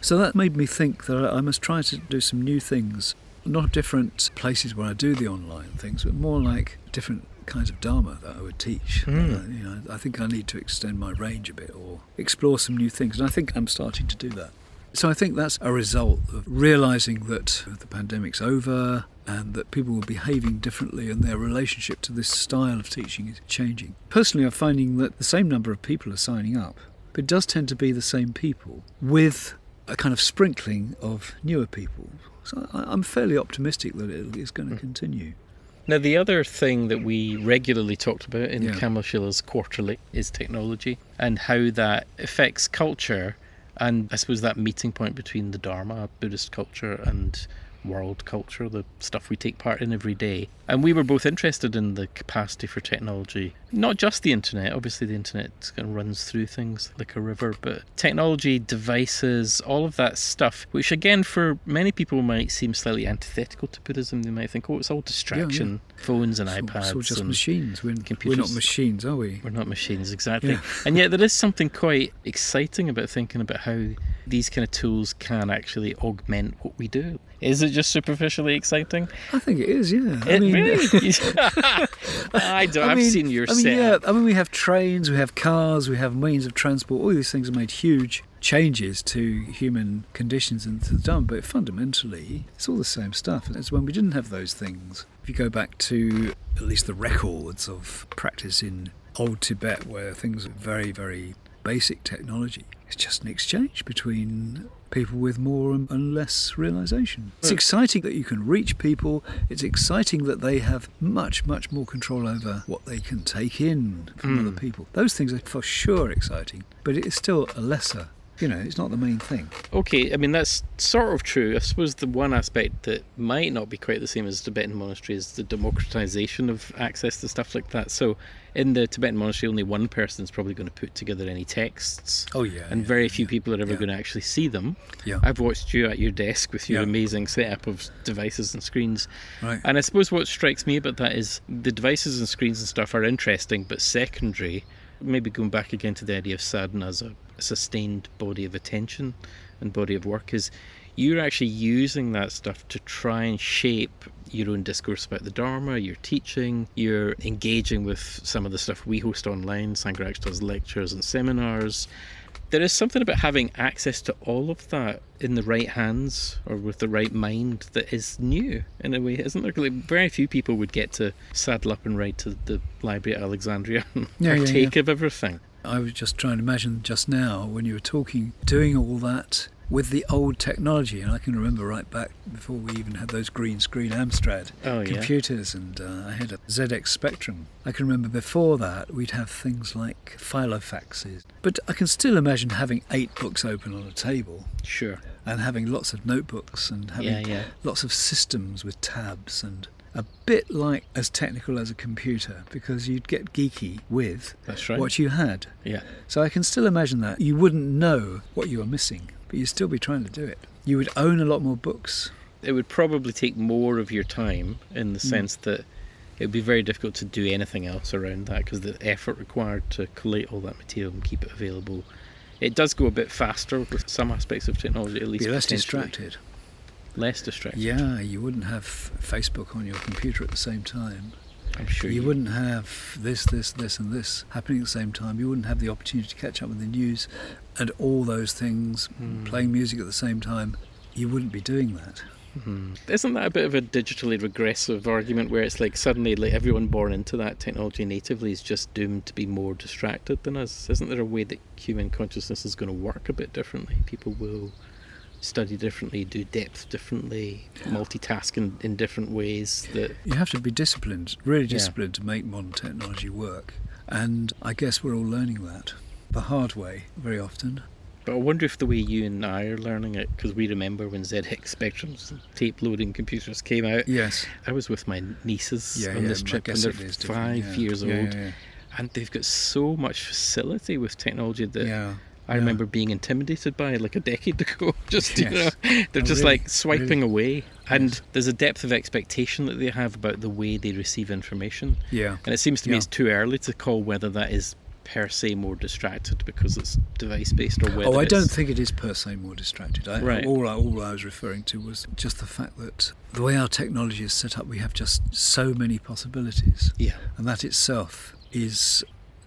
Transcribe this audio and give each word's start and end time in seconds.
So 0.00 0.16
that 0.18 0.34
made 0.34 0.56
me 0.56 0.66
think 0.66 1.06
that 1.06 1.16
I 1.32 1.40
must 1.40 1.60
try 1.60 1.82
to 1.82 1.96
do 1.98 2.20
some 2.20 2.42
new 2.42 2.60
things, 2.60 3.14
not 3.44 3.72
different 3.72 4.30
places 4.34 4.74
where 4.74 4.88
I 4.88 4.92
do 4.94 5.14
the 5.14 5.28
online 5.28 5.70
things, 5.76 6.04
but 6.04 6.14
more 6.14 6.40
like 6.40 6.78
different 6.92 7.26
kinds 7.46 7.68
of 7.68 7.80
dharma 7.80 8.18
that 8.22 8.36
I 8.36 8.42
would 8.42 8.58
teach. 8.58 9.04
Mm. 9.06 9.58
You 9.58 9.64
know, 9.64 9.82
I 9.90 9.96
think 9.96 10.20
I 10.20 10.26
need 10.26 10.46
to 10.48 10.58
extend 10.58 10.98
my 10.98 11.10
range 11.10 11.50
a 11.50 11.54
bit 11.54 11.74
or 11.74 12.00
explore 12.16 12.58
some 12.58 12.76
new 12.76 12.88
things, 12.88 13.18
and 13.18 13.28
I 13.28 13.30
think 13.30 13.54
I'm 13.54 13.66
starting 13.66 14.06
to 14.06 14.16
do 14.16 14.30
that. 14.30 14.50
So 14.92 15.08
I 15.08 15.14
think 15.14 15.36
that's 15.36 15.58
a 15.60 15.72
result 15.72 16.20
of 16.32 16.44
realizing 16.46 17.26
that 17.26 17.64
the 17.66 17.86
pandemic's 17.86 18.40
over 18.40 19.04
and 19.26 19.54
that 19.54 19.70
people 19.70 19.94
were 19.94 20.00
behaving 20.00 20.58
differently 20.58 21.10
and 21.10 21.22
their 21.22 21.38
relationship 21.38 22.00
to 22.02 22.12
this 22.12 22.28
style 22.28 22.80
of 22.80 22.90
teaching 22.90 23.28
is 23.28 23.40
changing. 23.46 23.94
Personally, 24.08 24.44
I'm 24.44 24.50
finding 24.50 24.96
that 24.96 25.18
the 25.18 25.24
same 25.24 25.48
number 25.48 25.70
of 25.70 25.80
people 25.82 26.12
are 26.12 26.16
signing 26.16 26.56
up, 26.56 26.76
but 27.12 27.20
it 27.20 27.26
does 27.28 27.46
tend 27.46 27.68
to 27.68 27.76
be 27.76 27.92
the 27.92 28.02
same 28.02 28.32
people 28.32 28.82
with 29.00 29.54
a 29.90 29.96
kind 29.96 30.12
of 30.12 30.20
sprinkling 30.20 30.96
of 31.02 31.34
newer 31.42 31.66
people. 31.66 32.08
So 32.44 32.68
I- 32.72 32.84
I'm 32.86 33.02
fairly 33.02 33.36
optimistic 33.36 33.94
that 33.94 34.10
it 34.10 34.36
is 34.36 34.50
going 34.50 34.68
to 34.70 34.74
hmm. 34.76 34.80
continue. 34.80 35.32
Now, 35.86 35.98
the 35.98 36.16
other 36.16 36.44
thing 36.44 36.88
that 36.88 37.02
we 37.02 37.36
regularly 37.36 37.96
talked 37.96 38.26
about 38.26 38.48
in 38.50 38.62
Yeah. 38.62 38.72
Kamalashila's 38.72 39.40
quarterly 39.40 39.98
is 40.12 40.30
technology 40.30 40.98
and 41.18 41.38
how 41.38 41.70
that 41.70 42.06
affects 42.18 42.68
culture, 42.68 43.36
and 43.76 44.08
I 44.12 44.16
suppose 44.16 44.40
that 44.42 44.56
meeting 44.56 44.92
point 44.92 45.16
between 45.16 45.50
the 45.50 45.58
Dharma, 45.58 46.08
Buddhist 46.20 46.52
culture, 46.52 46.92
and 46.92 47.46
world 47.84 48.24
culture, 48.24 48.68
the 48.68 48.84
stuff 48.98 49.30
we 49.30 49.36
take 49.36 49.58
part 49.58 49.80
in 49.80 49.92
every 49.92 50.14
day. 50.14 50.48
And 50.68 50.84
we 50.84 50.92
were 50.92 51.02
both 51.02 51.26
interested 51.26 51.74
in 51.74 51.94
the 51.94 52.06
capacity 52.08 52.66
for 52.68 52.80
technology, 52.80 53.54
not 53.72 53.96
just 53.96 54.22
the 54.22 54.32
internet. 54.32 54.72
Obviously, 54.72 55.06
the 55.06 55.14
internet 55.16 55.72
kind 55.74 55.88
of 55.88 55.94
runs 55.94 56.24
through 56.30 56.46
things 56.46 56.92
like 56.98 57.16
a 57.16 57.20
river, 57.20 57.54
but 57.60 57.82
technology, 57.96 58.58
devices, 58.60 59.60
all 59.62 59.84
of 59.84 59.96
that 59.96 60.18
stuff, 60.18 60.66
which 60.70 60.92
again, 60.92 61.22
for 61.22 61.58
many 61.66 61.90
people 61.90 62.22
might 62.22 62.52
seem 62.52 62.74
slightly 62.74 63.06
antithetical 63.06 63.66
to 63.68 63.80
Buddhism. 63.80 64.22
They 64.22 64.30
might 64.30 64.50
think, 64.50 64.68
oh, 64.70 64.78
it's 64.78 64.90
all 64.90 65.00
distraction, 65.00 65.80
phones 65.96 66.38
and 66.38 66.48
So- 66.48 66.60
iPads. 66.60 66.84
So 66.92 67.00
just 67.02 67.20
and 67.20 67.28
machines. 67.28 67.82
We're, 67.82 67.94
computers. 67.96 68.38
we're 68.38 68.42
not 68.44 68.54
machines, 68.54 69.04
are 69.04 69.16
we? 69.16 69.40
we're 69.42 69.50
not 69.50 69.66
machines, 69.66 70.12
exactly. 70.12 70.52
Yeah. 70.52 70.60
And 70.86 70.96
yet, 70.96 71.10
there 71.10 71.22
is 71.22 71.32
something 71.44 71.68
quite 71.70 72.12
exciting 72.24 72.88
about 72.88 73.10
thinking 73.10 73.40
about 73.40 73.60
how 73.60 73.86
these 74.26 74.48
kind 74.50 74.62
of 74.64 74.70
tools 74.70 75.14
can 75.14 75.50
actually 75.50 75.94
augment 75.96 76.56
what 76.62 76.78
we 76.78 76.86
do. 76.86 77.18
Is 77.40 77.62
it 77.62 77.70
just 77.70 77.90
superficially 77.90 78.54
exciting? 78.54 79.08
I 79.32 79.38
think 79.38 79.60
it 79.60 79.68
is, 79.68 79.92
yeah. 79.92 80.20
I 80.26 80.38
mean, 80.38 80.52
really? 80.52 80.84
I 82.34 82.66
don't. 82.70 82.88
I 82.88 82.92
I've 82.92 82.98
mean- 82.98 83.10
seen 83.10 83.30
your 83.30 83.46
I 83.48 83.54
mean, 83.54 83.62
set. 83.62 83.76
yeah. 83.76 83.98
I 84.06 84.12
mean, 84.12 84.24
we 84.24 84.34
have 84.34 84.50
trains, 84.50 85.10
we 85.10 85.16
have 85.16 85.34
cars, 85.34 85.88
we 85.88 85.96
have 85.96 86.14
means 86.14 86.46
of 86.46 86.54
transport. 86.54 87.00
All 87.00 87.08
these 87.08 87.32
things 87.32 87.48
have 87.48 87.56
made 87.56 87.70
huge 87.70 88.22
changes 88.40 89.02
to 89.02 89.42
human 89.44 90.04
conditions 90.12 90.64
and 90.66 90.82
to 90.84 90.94
the 90.94 91.02
done, 91.02 91.24
but 91.24 91.44
fundamentally, 91.44 92.44
it's 92.54 92.68
all 92.68 92.76
the 92.76 92.84
same 92.84 93.12
stuff. 93.12 93.46
And 93.46 93.56
it's 93.56 93.70
when 93.72 93.84
we 93.84 93.92
didn't 93.92 94.12
have 94.12 94.30
those 94.30 94.54
things. 94.54 95.06
If 95.22 95.28
you 95.28 95.34
go 95.34 95.48
back 95.50 95.76
to 95.78 96.32
at 96.56 96.62
least 96.62 96.86
the 96.86 96.94
records 96.94 97.68
of 97.68 98.06
practice 98.10 98.62
in 98.62 98.90
old 99.18 99.40
Tibet, 99.40 99.86
where 99.86 100.14
things 100.14 100.46
are 100.46 100.50
very, 100.50 100.92
very 100.92 101.34
basic 101.62 102.02
technology, 102.04 102.64
it's 102.86 102.96
just 102.96 103.22
an 103.22 103.28
exchange 103.28 103.84
between 103.84 104.68
people 104.90 105.18
with 105.20 105.38
more 105.38 105.72
and 105.72 106.14
less 106.14 106.58
realization. 106.58 107.30
It's 107.38 107.52
exciting 107.52 108.02
that 108.02 108.14
you 108.14 108.24
can 108.24 108.44
reach 108.44 108.76
people. 108.78 109.22
It's 109.48 109.62
exciting 109.62 110.24
that 110.24 110.40
they 110.40 110.58
have 110.58 110.88
much, 111.00 111.46
much 111.46 111.70
more 111.70 111.86
control 111.86 112.26
over 112.26 112.64
what 112.66 112.84
they 112.86 112.98
can 112.98 113.22
take 113.22 113.60
in 113.60 114.08
from 114.16 114.36
Mm. 114.36 114.40
other 114.48 114.56
people. 114.58 114.88
Those 114.94 115.14
things 115.14 115.32
are 115.32 115.38
for 115.38 115.62
sure 115.62 116.10
exciting, 116.10 116.64
but 116.82 116.96
it 116.96 117.06
is 117.06 117.14
still 117.14 117.46
a 117.54 117.60
lesser. 117.60 118.08
You 118.40 118.48
know, 118.48 118.58
it's 118.58 118.78
not 118.78 118.90
the 118.90 118.96
main 118.96 119.18
thing. 119.18 119.50
Okay, 119.72 120.12
I 120.12 120.16
mean 120.16 120.32
that's 120.32 120.62
sort 120.78 121.12
of 121.14 121.22
true. 121.22 121.54
I 121.56 121.58
suppose 121.58 121.94
the 121.96 122.06
one 122.06 122.32
aspect 122.32 122.84
that 122.84 123.02
might 123.16 123.52
not 123.52 123.68
be 123.68 123.76
quite 123.76 124.00
the 124.00 124.06
same 124.06 124.26
as 124.26 124.40
Tibetan 124.40 124.74
monastery 124.74 125.16
is 125.16 125.32
the 125.32 125.42
democratization 125.42 126.48
of 126.50 126.72
access 126.78 127.20
to 127.20 127.28
stuff 127.28 127.54
like 127.54 127.70
that. 127.70 127.90
So, 127.90 128.16
in 128.54 128.72
the 128.72 128.86
Tibetan 128.86 129.16
monastery, 129.16 129.48
only 129.48 129.62
one 129.62 129.88
person 129.88 130.22
is 130.24 130.30
probably 130.30 130.54
going 130.54 130.66
to 130.68 130.72
put 130.72 130.94
together 130.94 131.28
any 131.28 131.44
texts, 131.44 132.26
Oh 132.34 132.42
yeah, 132.44 132.62
and 132.70 132.80
yeah, 132.82 132.86
very 132.88 133.08
few 133.08 133.24
yeah. 133.26 133.30
people 133.30 133.54
are 133.54 133.60
ever 133.60 133.72
Yeah. 133.72 133.78
going 133.78 133.88
to 133.90 133.94
actually 133.94 134.22
see 134.22 134.48
them. 134.48 134.76
Yeah, 135.04 135.20
I've 135.22 135.38
watched 135.38 135.74
you 135.74 135.86
at 135.86 135.98
your 135.98 136.10
desk 136.10 136.52
with 136.52 136.68
your 136.70 136.80
Yeah. 136.80 136.84
amazing 136.88 137.26
setup 137.26 137.66
of 137.66 137.88
devices 138.04 138.54
and 138.54 138.62
screens. 138.62 139.06
right. 139.42 139.60
And 139.64 139.76
I 139.76 139.82
suppose 139.82 140.10
what 140.10 140.26
strikes 140.28 140.66
me 140.66 140.76
about 140.76 140.96
that 140.96 141.12
is 141.14 141.40
the 141.48 141.70
devices 141.72 142.18
and 142.18 142.28
screens 142.28 142.58
and 142.60 142.68
stuff 142.68 142.94
are 142.94 143.04
interesting, 143.04 143.64
but 143.64 143.80
secondary. 143.82 144.64
Maybe 145.02 145.30
going 145.30 145.48
back 145.48 145.72
again 145.72 145.94
to 145.94 146.04
the 146.04 146.14
idea 146.16 146.34
of 146.34 146.42
sadhana 146.42 146.86
as 146.88 147.00
a, 147.00 147.06
a 147.06 147.12
sustained 147.42 148.08
body 148.18 148.44
of 148.44 148.54
attention 148.54 149.14
and 149.60 149.72
body 149.72 149.94
of 149.94 150.04
work 150.04 150.32
is 150.32 150.50
you're 150.96 151.20
actually 151.20 151.46
using 151.46 152.12
that 152.12 152.32
stuff 152.32 152.66
to 152.68 152.78
try 152.80 153.24
and 153.24 153.40
shape 153.40 154.04
your 154.30 154.50
own 154.50 154.62
discourse 154.62 155.06
about 155.06 155.24
the 155.24 155.30
Dharma, 155.30 155.78
your 155.78 155.96
teaching, 156.02 156.68
you're 156.74 157.14
engaging 157.24 157.84
with 157.84 157.98
some 157.98 158.46
of 158.46 158.52
the 158.52 158.58
stuff 158.58 158.86
we 158.86 158.98
host 158.98 159.26
online, 159.26 159.74
Sangha 159.74 160.18
does 160.20 160.42
lectures 160.42 160.92
and 160.92 161.04
seminars. 161.04 161.88
There 162.50 162.62
is 162.62 162.72
something 162.72 163.00
about 163.00 163.18
having 163.20 163.50
access 163.56 164.02
to 164.02 164.14
all 164.22 164.50
of 164.50 164.68
that 164.70 165.02
in 165.20 165.34
the 165.34 165.42
right 165.42 165.68
hands 165.68 166.38
or 166.46 166.56
with 166.56 166.78
the 166.78 166.88
right 166.88 167.12
mind 167.12 167.66
that 167.72 167.92
is 167.92 168.18
new 168.18 168.64
in 168.80 168.94
a 168.94 169.00
way, 169.00 169.14
isn't 169.14 169.42
there? 169.42 169.52
Like, 169.56 169.72
very 169.72 170.08
few 170.08 170.26
people 170.26 170.56
would 170.56 170.72
get 170.72 170.92
to 170.92 171.12
saddle 171.32 171.72
up 171.72 171.86
and 171.86 171.96
ride 171.96 172.18
to 172.18 172.36
the 172.44 172.60
library 172.82 173.16
at 173.16 173.22
Alexandria 173.22 173.84
and 173.94 174.08
Yeah, 174.18 174.34
yeah, 174.34 174.44
partake 174.44 174.76
of 174.76 174.88
everything. 174.88 175.40
I 175.64 175.78
was 175.78 175.92
just 175.92 176.16
trying 176.18 176.38
to 176.38 176.42
imagine 176.42 176.82
just 176.82 177.08
now 177.08 177.44
when 177.46 177.64
you 177.64 177.74
were 177.74 177.80
talking, 177.80 178.32
doing 178.44 178.76
all 178.76 178.96
that 178.98 179.48
with 179.68 179.90
the 179.90 180.04
old 180.10 180.36
technology, 180.38 181.00
and 181.00 181.12
I 181.12 181.18
can 181.18 181.36
remember 181.36 181.64
right 181.64 181.88
back 181.88 182.10
before 182.32 182.56
we 182.56 182.72
even 182.72 182.96
had 182.96 183.10
those 183.10 183.28
green 183.28 183.60
screen 183.60 183.92
Amstrad 183.92 184.50
Oh, 184.64 184.80
yeah. 184.80 184.94
computers, 184.94 185.54
and 185.54 185.80
uh, 185.80 186.08
I 186.08 186.12
had 186.12 186.32
a 186.32 186.38
ZX 186.48 186.88
Spectrum. 186.88 187.46
I 187.64 187.70
can 187.70 187.86
remember 187.86 188.08
before 188.08 188.58
that 188.58 188.92
we'd 188.92 189.12
have 189.12 189.30
things 189.30 189.76
like 189.76 190.16
filofaxes, 190.18 191.22
but 191.42 191.60
I 191.68 191.72
can 191.72 191.86
still 191.86 192.16
imagine 192.16 192.50
having 192.50 192.82
eight 192.90 193.14
books 193.14 193.44
open 193.44 193.72
on 193.74 193.82
a 193.86 193.92
table 193.92 194.44
Sure. 194.64 194.98
and 195.24 195.40
having 195.40 195.66
lots 195.66 195.92
of 195.92 196.04
notebooks 196.04 196.70
and 196.70 196.90
having 196.90 197.06
Yeah, 197.06 197.20
yeah. 197.28 197.42
lots 197.62 197.84
of 197.84 197.92
systems 197.92 198.64
with 198.64 198.80
tabs 198.80 199.44
and 199.44 199.68
a 199.94 200.04
bit 200.24 200.50
like 200.50 200.84
as 200.94 201.10
technical 201.10 201.58
as 201.58 201.70
a 201.70 201.74
computer 201.74 202.44
because 202.50 202.88
you'd 202.88 203.08
get 203.08 203.32
geeky 203.32 203.80
with 203.90 204.34
That's 204.46 204.68
right. 204.68 204.78
what 204.78 204.98
you 204.98 205.08
had. 205.08 205.46
Yeah. 205.64 205.80
So 206.06 206.22
I 206.22 206.28
can 206.28 206.42
still 206.44 206.66
imagine 206.66 207.00
that. 207.00 207.20
You 207.20 207.36
wouldn't 207.36 207.64
know 207.66 208.20
what 208.34 208.48
you 208.48 208.58
were 208.58 208.66
missing, 208.66 209.10
but 209.28 209.38
you'd 209.38 209.46
still 209.46 209.66
be 209.68 209.78
trying 209.80 210.04
to 210.04 210.10
do 210.10 210.24
it. 210.24 210.38
You 210.64 210.76
would 210.76 210.90
own 210.96 211.20
a 211.20 211.24
lot 211.24 211.42
more 211.42 211.56
books. 211.56 212.10
It 212.42 212.52
would 212.52 212.68
probably 212.68 213.12
take 213.12 213.36
more 213.36 213.78
of 213.78 213.90
your 213.90 214.04
time 214.04 214.58
in 214.74 214.92
the 214.92 214.98
Mm. 215.00 215.10
sense 215.10 215.36
that 215.36 215.60
it 216.18 216.24
would 216.26 216.32
be 216.32 216.40
very 216.40 216.62
difficult 216.62 216.94
to 216.96 217.04
do 217.04 217.26
anything 217.26 217.66
else 217.66 217.92
around 217.92 218.26
that 218.26 218.44
because 218.44 218.60
the 218.60 218.76
effort 218.86 219.18
required 219.18 219.68
to 219.70 219.86
collate 219.88 220.32
all 220.32 220.40
that 220.42 220.56
material 220.58 220.92
and 220.92 221.02
keep 221.02 221.22
it 221.24 221.32
available. 221.32 221.82
It 222.40 222.54
does 222.54 222.72
go 222.74 222.86
a 222.86 222.90
bit 222.90 223.10
faster 223.10 223.58
with 223.60 223.88
some 223.88 224.10
aspects 224.10 224.46
of 224.48 224.56
technology, 224.56 225.00
at 225.00 225.08
least. 225.08 225.24
Be 225.24 225.30
less 225.30 225.46
distracted. 225.46 226.16
Less 226.96 227.22
distracted. 227.22 227.60
Yeah, 227.62 228.00
you 228.00 228.20
wouldn't 228.20 228.44
have 228.44 228.64
Facebook 228.64 229.54
on 229.56 229.66
your 229.66 229.76
computer 229.76 230.24
at 230.24 230.30
the 230.30 230.36
same 230.36 230.62
time. 230.62 231.12
I'm 231.58 231.66
sure 231.66 231.90
You 231.90 232.02
wouldn't 232.04 232.28
have 232.28 232.96
this, 232.98 233.24
this, 233.24 233.50
this, 233.52 233.78
and 233.78 233.92
this 233.92 234.24
happening 234.30 234.58
at 234.60 234.64
the 234.64 234.70
same 234.70 234.92
time. 234.92 235.18
You 235.18 235.28
wouldn't 235.28 235.46
have 235.46 235.58
the 235.60 235.68
opportunity 235.68 236.08
to 236.08 236.14
catch 236.16 236.42
up 236.42 236.48
with 236.48 236.60
the 236.60 236.66
news 236.66 237.08
and 237.58 237.70
all 237.78 238.04
those 238.04 238.32
things, 238.32 238.86
Hmm. 238.98 239.24
playing 239.24 239.52
music 239.52 239.80
at 239.80 239.86
the 239.86 239.92
same 239.92 240.20
time. 240.20 240.56
You 240.94 241.08
wouldn't 241.08 241.32
be 241.32 241.40
doing 241.40 241.74
that. 241.74 242.02
Mhm. 242.38 242.76
Isn't 242.88 243.14
that 243.14 243.26
a 243.26 243.30
bit 243.30 243.44
of 243.44 243.56
a 243.56 243.60
digitally 243.60 244.20
regressive 244.22 244.86
argument 244.86 245.30
where 245.30 245.42
it's 245.42 245.58
like 245.58 245.76
suddenly 245.76 246.14
like 246.14 246.32
everyone 246.32 246.68
born 246.68 246.92
into 246.92 247.16
that 247.16 247.40
technology 247.40 247.84
natively 247.84 248.30
is 248.30 248.40
just 248.42 248.72
doomed 248.72 249.06
to 249.06 249.14
be 249.14 249.26
more 249.26 249.54
distracted 249.54 250.22
than 250.22 250.36
us? 250.36 250.70
Isn't 250.70 250.88
there 250.88 251.00
a 251.00 251.04
way 251.04 251.24
that 251.24 251.40
human 251.56 251.90
consciousness 251.90 252.46
is 252.46 252.54
going 252.54 252.68
to 252.68 252.72
work 252.72 253.08
a 253.08 253.12
bit 253.12 253.32
differently? 253.32 253.78
People 253.86 254.12
will 254.12 254.52
study 255.20 255.56
differently, 255.56 256.04
do 256.04 256.24
depth 256.24 256.68
differently, 256.70 257.44
multitask 257.64 258.36
in, 258.36 258.56
in 258.62 258.76
different 258.76 259.10
ways 259.10 259.68
that 259.72 259.94
You 260.04 260.14
have 260.14 260.30
to 260.30 260.40
be 260.40 260.50
disciplined, 260.50 261.16
really 261.24 261.42
Yeah. 261.44 261.48
disciplined 261.58 261.94
to 261.94 262.04
make 262.04 262.24
modern 262.24 262.52
technology 262.52 263.08
work. 263.10 263.54
And 263.88 264.32
I 264.42 264.54
guess 264.54 264.82
we're 264.82 264.94
all 264.94 265.04
learning 265.04 265.44
that 265.46 265.74
the 266.10 266.22
hard 266.22 266.54
way 266.56 266.84
very 266.96 267.18
often. 267.18 267.62
But 268.04 268.12
I 268.12 268.18
wonder 268.18 268.46
if 268.46 268.56
the 268.56 268.64
way 268.66 268.76
you 268.76 269.04
and 269.04 269.24
I 269.26 269.44
are 269.44 269.58
learning 269.58 269.94
it, 269.94 270.08
because 270.16 270.32
we 270.34 270.48
remember 270.48 270.88
when 270.88 271.02
ZX 271.02 271.54
Spectrums 271.54 272.12
tape 272.34 272.62
loading 272.62 272.92
computers 272.94 273.42
came 273.42 273.66
out. 273.66 273.86
Yes. 273.86 274.26
I 274.46 274.52
was 274.52 274.68
with 274.70 274.88
my 274.88 275.02
nieces 275.22 275.76
Yeah, 275.84 275.96
on 275.96 276.02
yeah, 276.02 276.08
this 276.08 276.22
trip, 276.22 276.48
and 276.48 276.56
they're 276.56 276.70
it 276.70 276.80
is 276.80 276.96
different, 276.96 277.20
five 277.44 277.46
yeah. 277.46 277.54
years 277.62 277.82
Yeah, 277.82 277.96
old, 277.98 278.14
yeah, 278.14 278.30
and 278.78 278.88
they've 278.94 279.10
got 279.10 279.24
so 279.26 279.76
much 279.76 280.02
facility 280.04 280.78
with 280.78 280.96
technology 280.96 281.44
that 281.44 281.66
yeah. 281.66 281.94
I 282.30 282.34
yeah. 282.34 282.38
remember 282.38 282.64
being 282.64 282.90
intimidated 282.90 283.56
by 283.56 283.76
like 283.76 283.96
a 283.96 284.00
decade 284.00 284.40
ago. 284.46 284.72
Just 284.88 285.18
you 285.18 285.28
know, 285.28 285.48
they're 285.92 286.00
just 286.02 286.22
really? 286.22 286.38
like 286.38 286.48
swiping 286.48 287.02
away, 287.02 287.42
and 287.68 288.00
there's 288.12 288.28
a 288.28 288.32
depth 288.32 288.62
of 288.64 288.72
expectation 288.72 289.46
that 289.46 289.58
they 289.58 289.68
have 289.70 289.96
about 289.96 290.20
the 290.20 290.30
way 290.30 290.56
they 290.56 290.72
receive 290.72 291.10
information. 291.10 291.76
Yeah. 291.90 292.16
And 292.24 292.32
it 292.32 292.38
seems 292.38 292.62
to 292.62 292.68
me 292.70 292.74
Yeah. 292.74 292.78
it's 292.78 292.86
too 292.86 293.08
early 293.08 293.38
to 293.38 293.52
call 293.52 293.82
whether 293.82 294.08
that 294.10 294.30
is 294.30 294.54
per 294.84 295.08
se 295.08 295.34
more 295.34 295.54
distracted 295.54 296.24
because 296.24 296.56
it's 296.56 296.76
device 296.98 297.32
based 297.32 297.62
or 297.62 297.70
whether 297.70 297.88
Oh, 297.96 298.00
I 298.00 298.04
don't 298.04 298.30
think 298.30 298.48
it 298.50 298.58
is 298.58 298.72
per 298.72 298.94
se 298.94 299.16
more 299.16 299.34
distracted. 299.36 299.86
I, 299.86 300.00
Right. 300.00 300.24
all, 300.26 300.48
I, 300.48 300.54
all 300.54 300.82
I 300.82 300.92
was 300.92 301.04
referring 301.04 301.42
to 301.44 301.60
was 301.60 301.86
just 301.96 302.18
the 302.18 302.26
fact 302.26 302.58
that 302.58 302.92
the 303.12 303.22
way 303.22 303.36
our 303.36 303.46
technology 303.46 304.02
is 304.04 304.12
set 304.12 304.38
up, 304.38 304.46
we 304.46 304.58
have 304.58 304.72
just 304.72 305.02
so 305.14 305.52
many 305.54 305.78
possibilities, 305.78 306.72
Yeah. 306.78 306.96
and 307.16 307.26
that 307.26 307.44
itself 307.44 308.16
is 308.32 308.82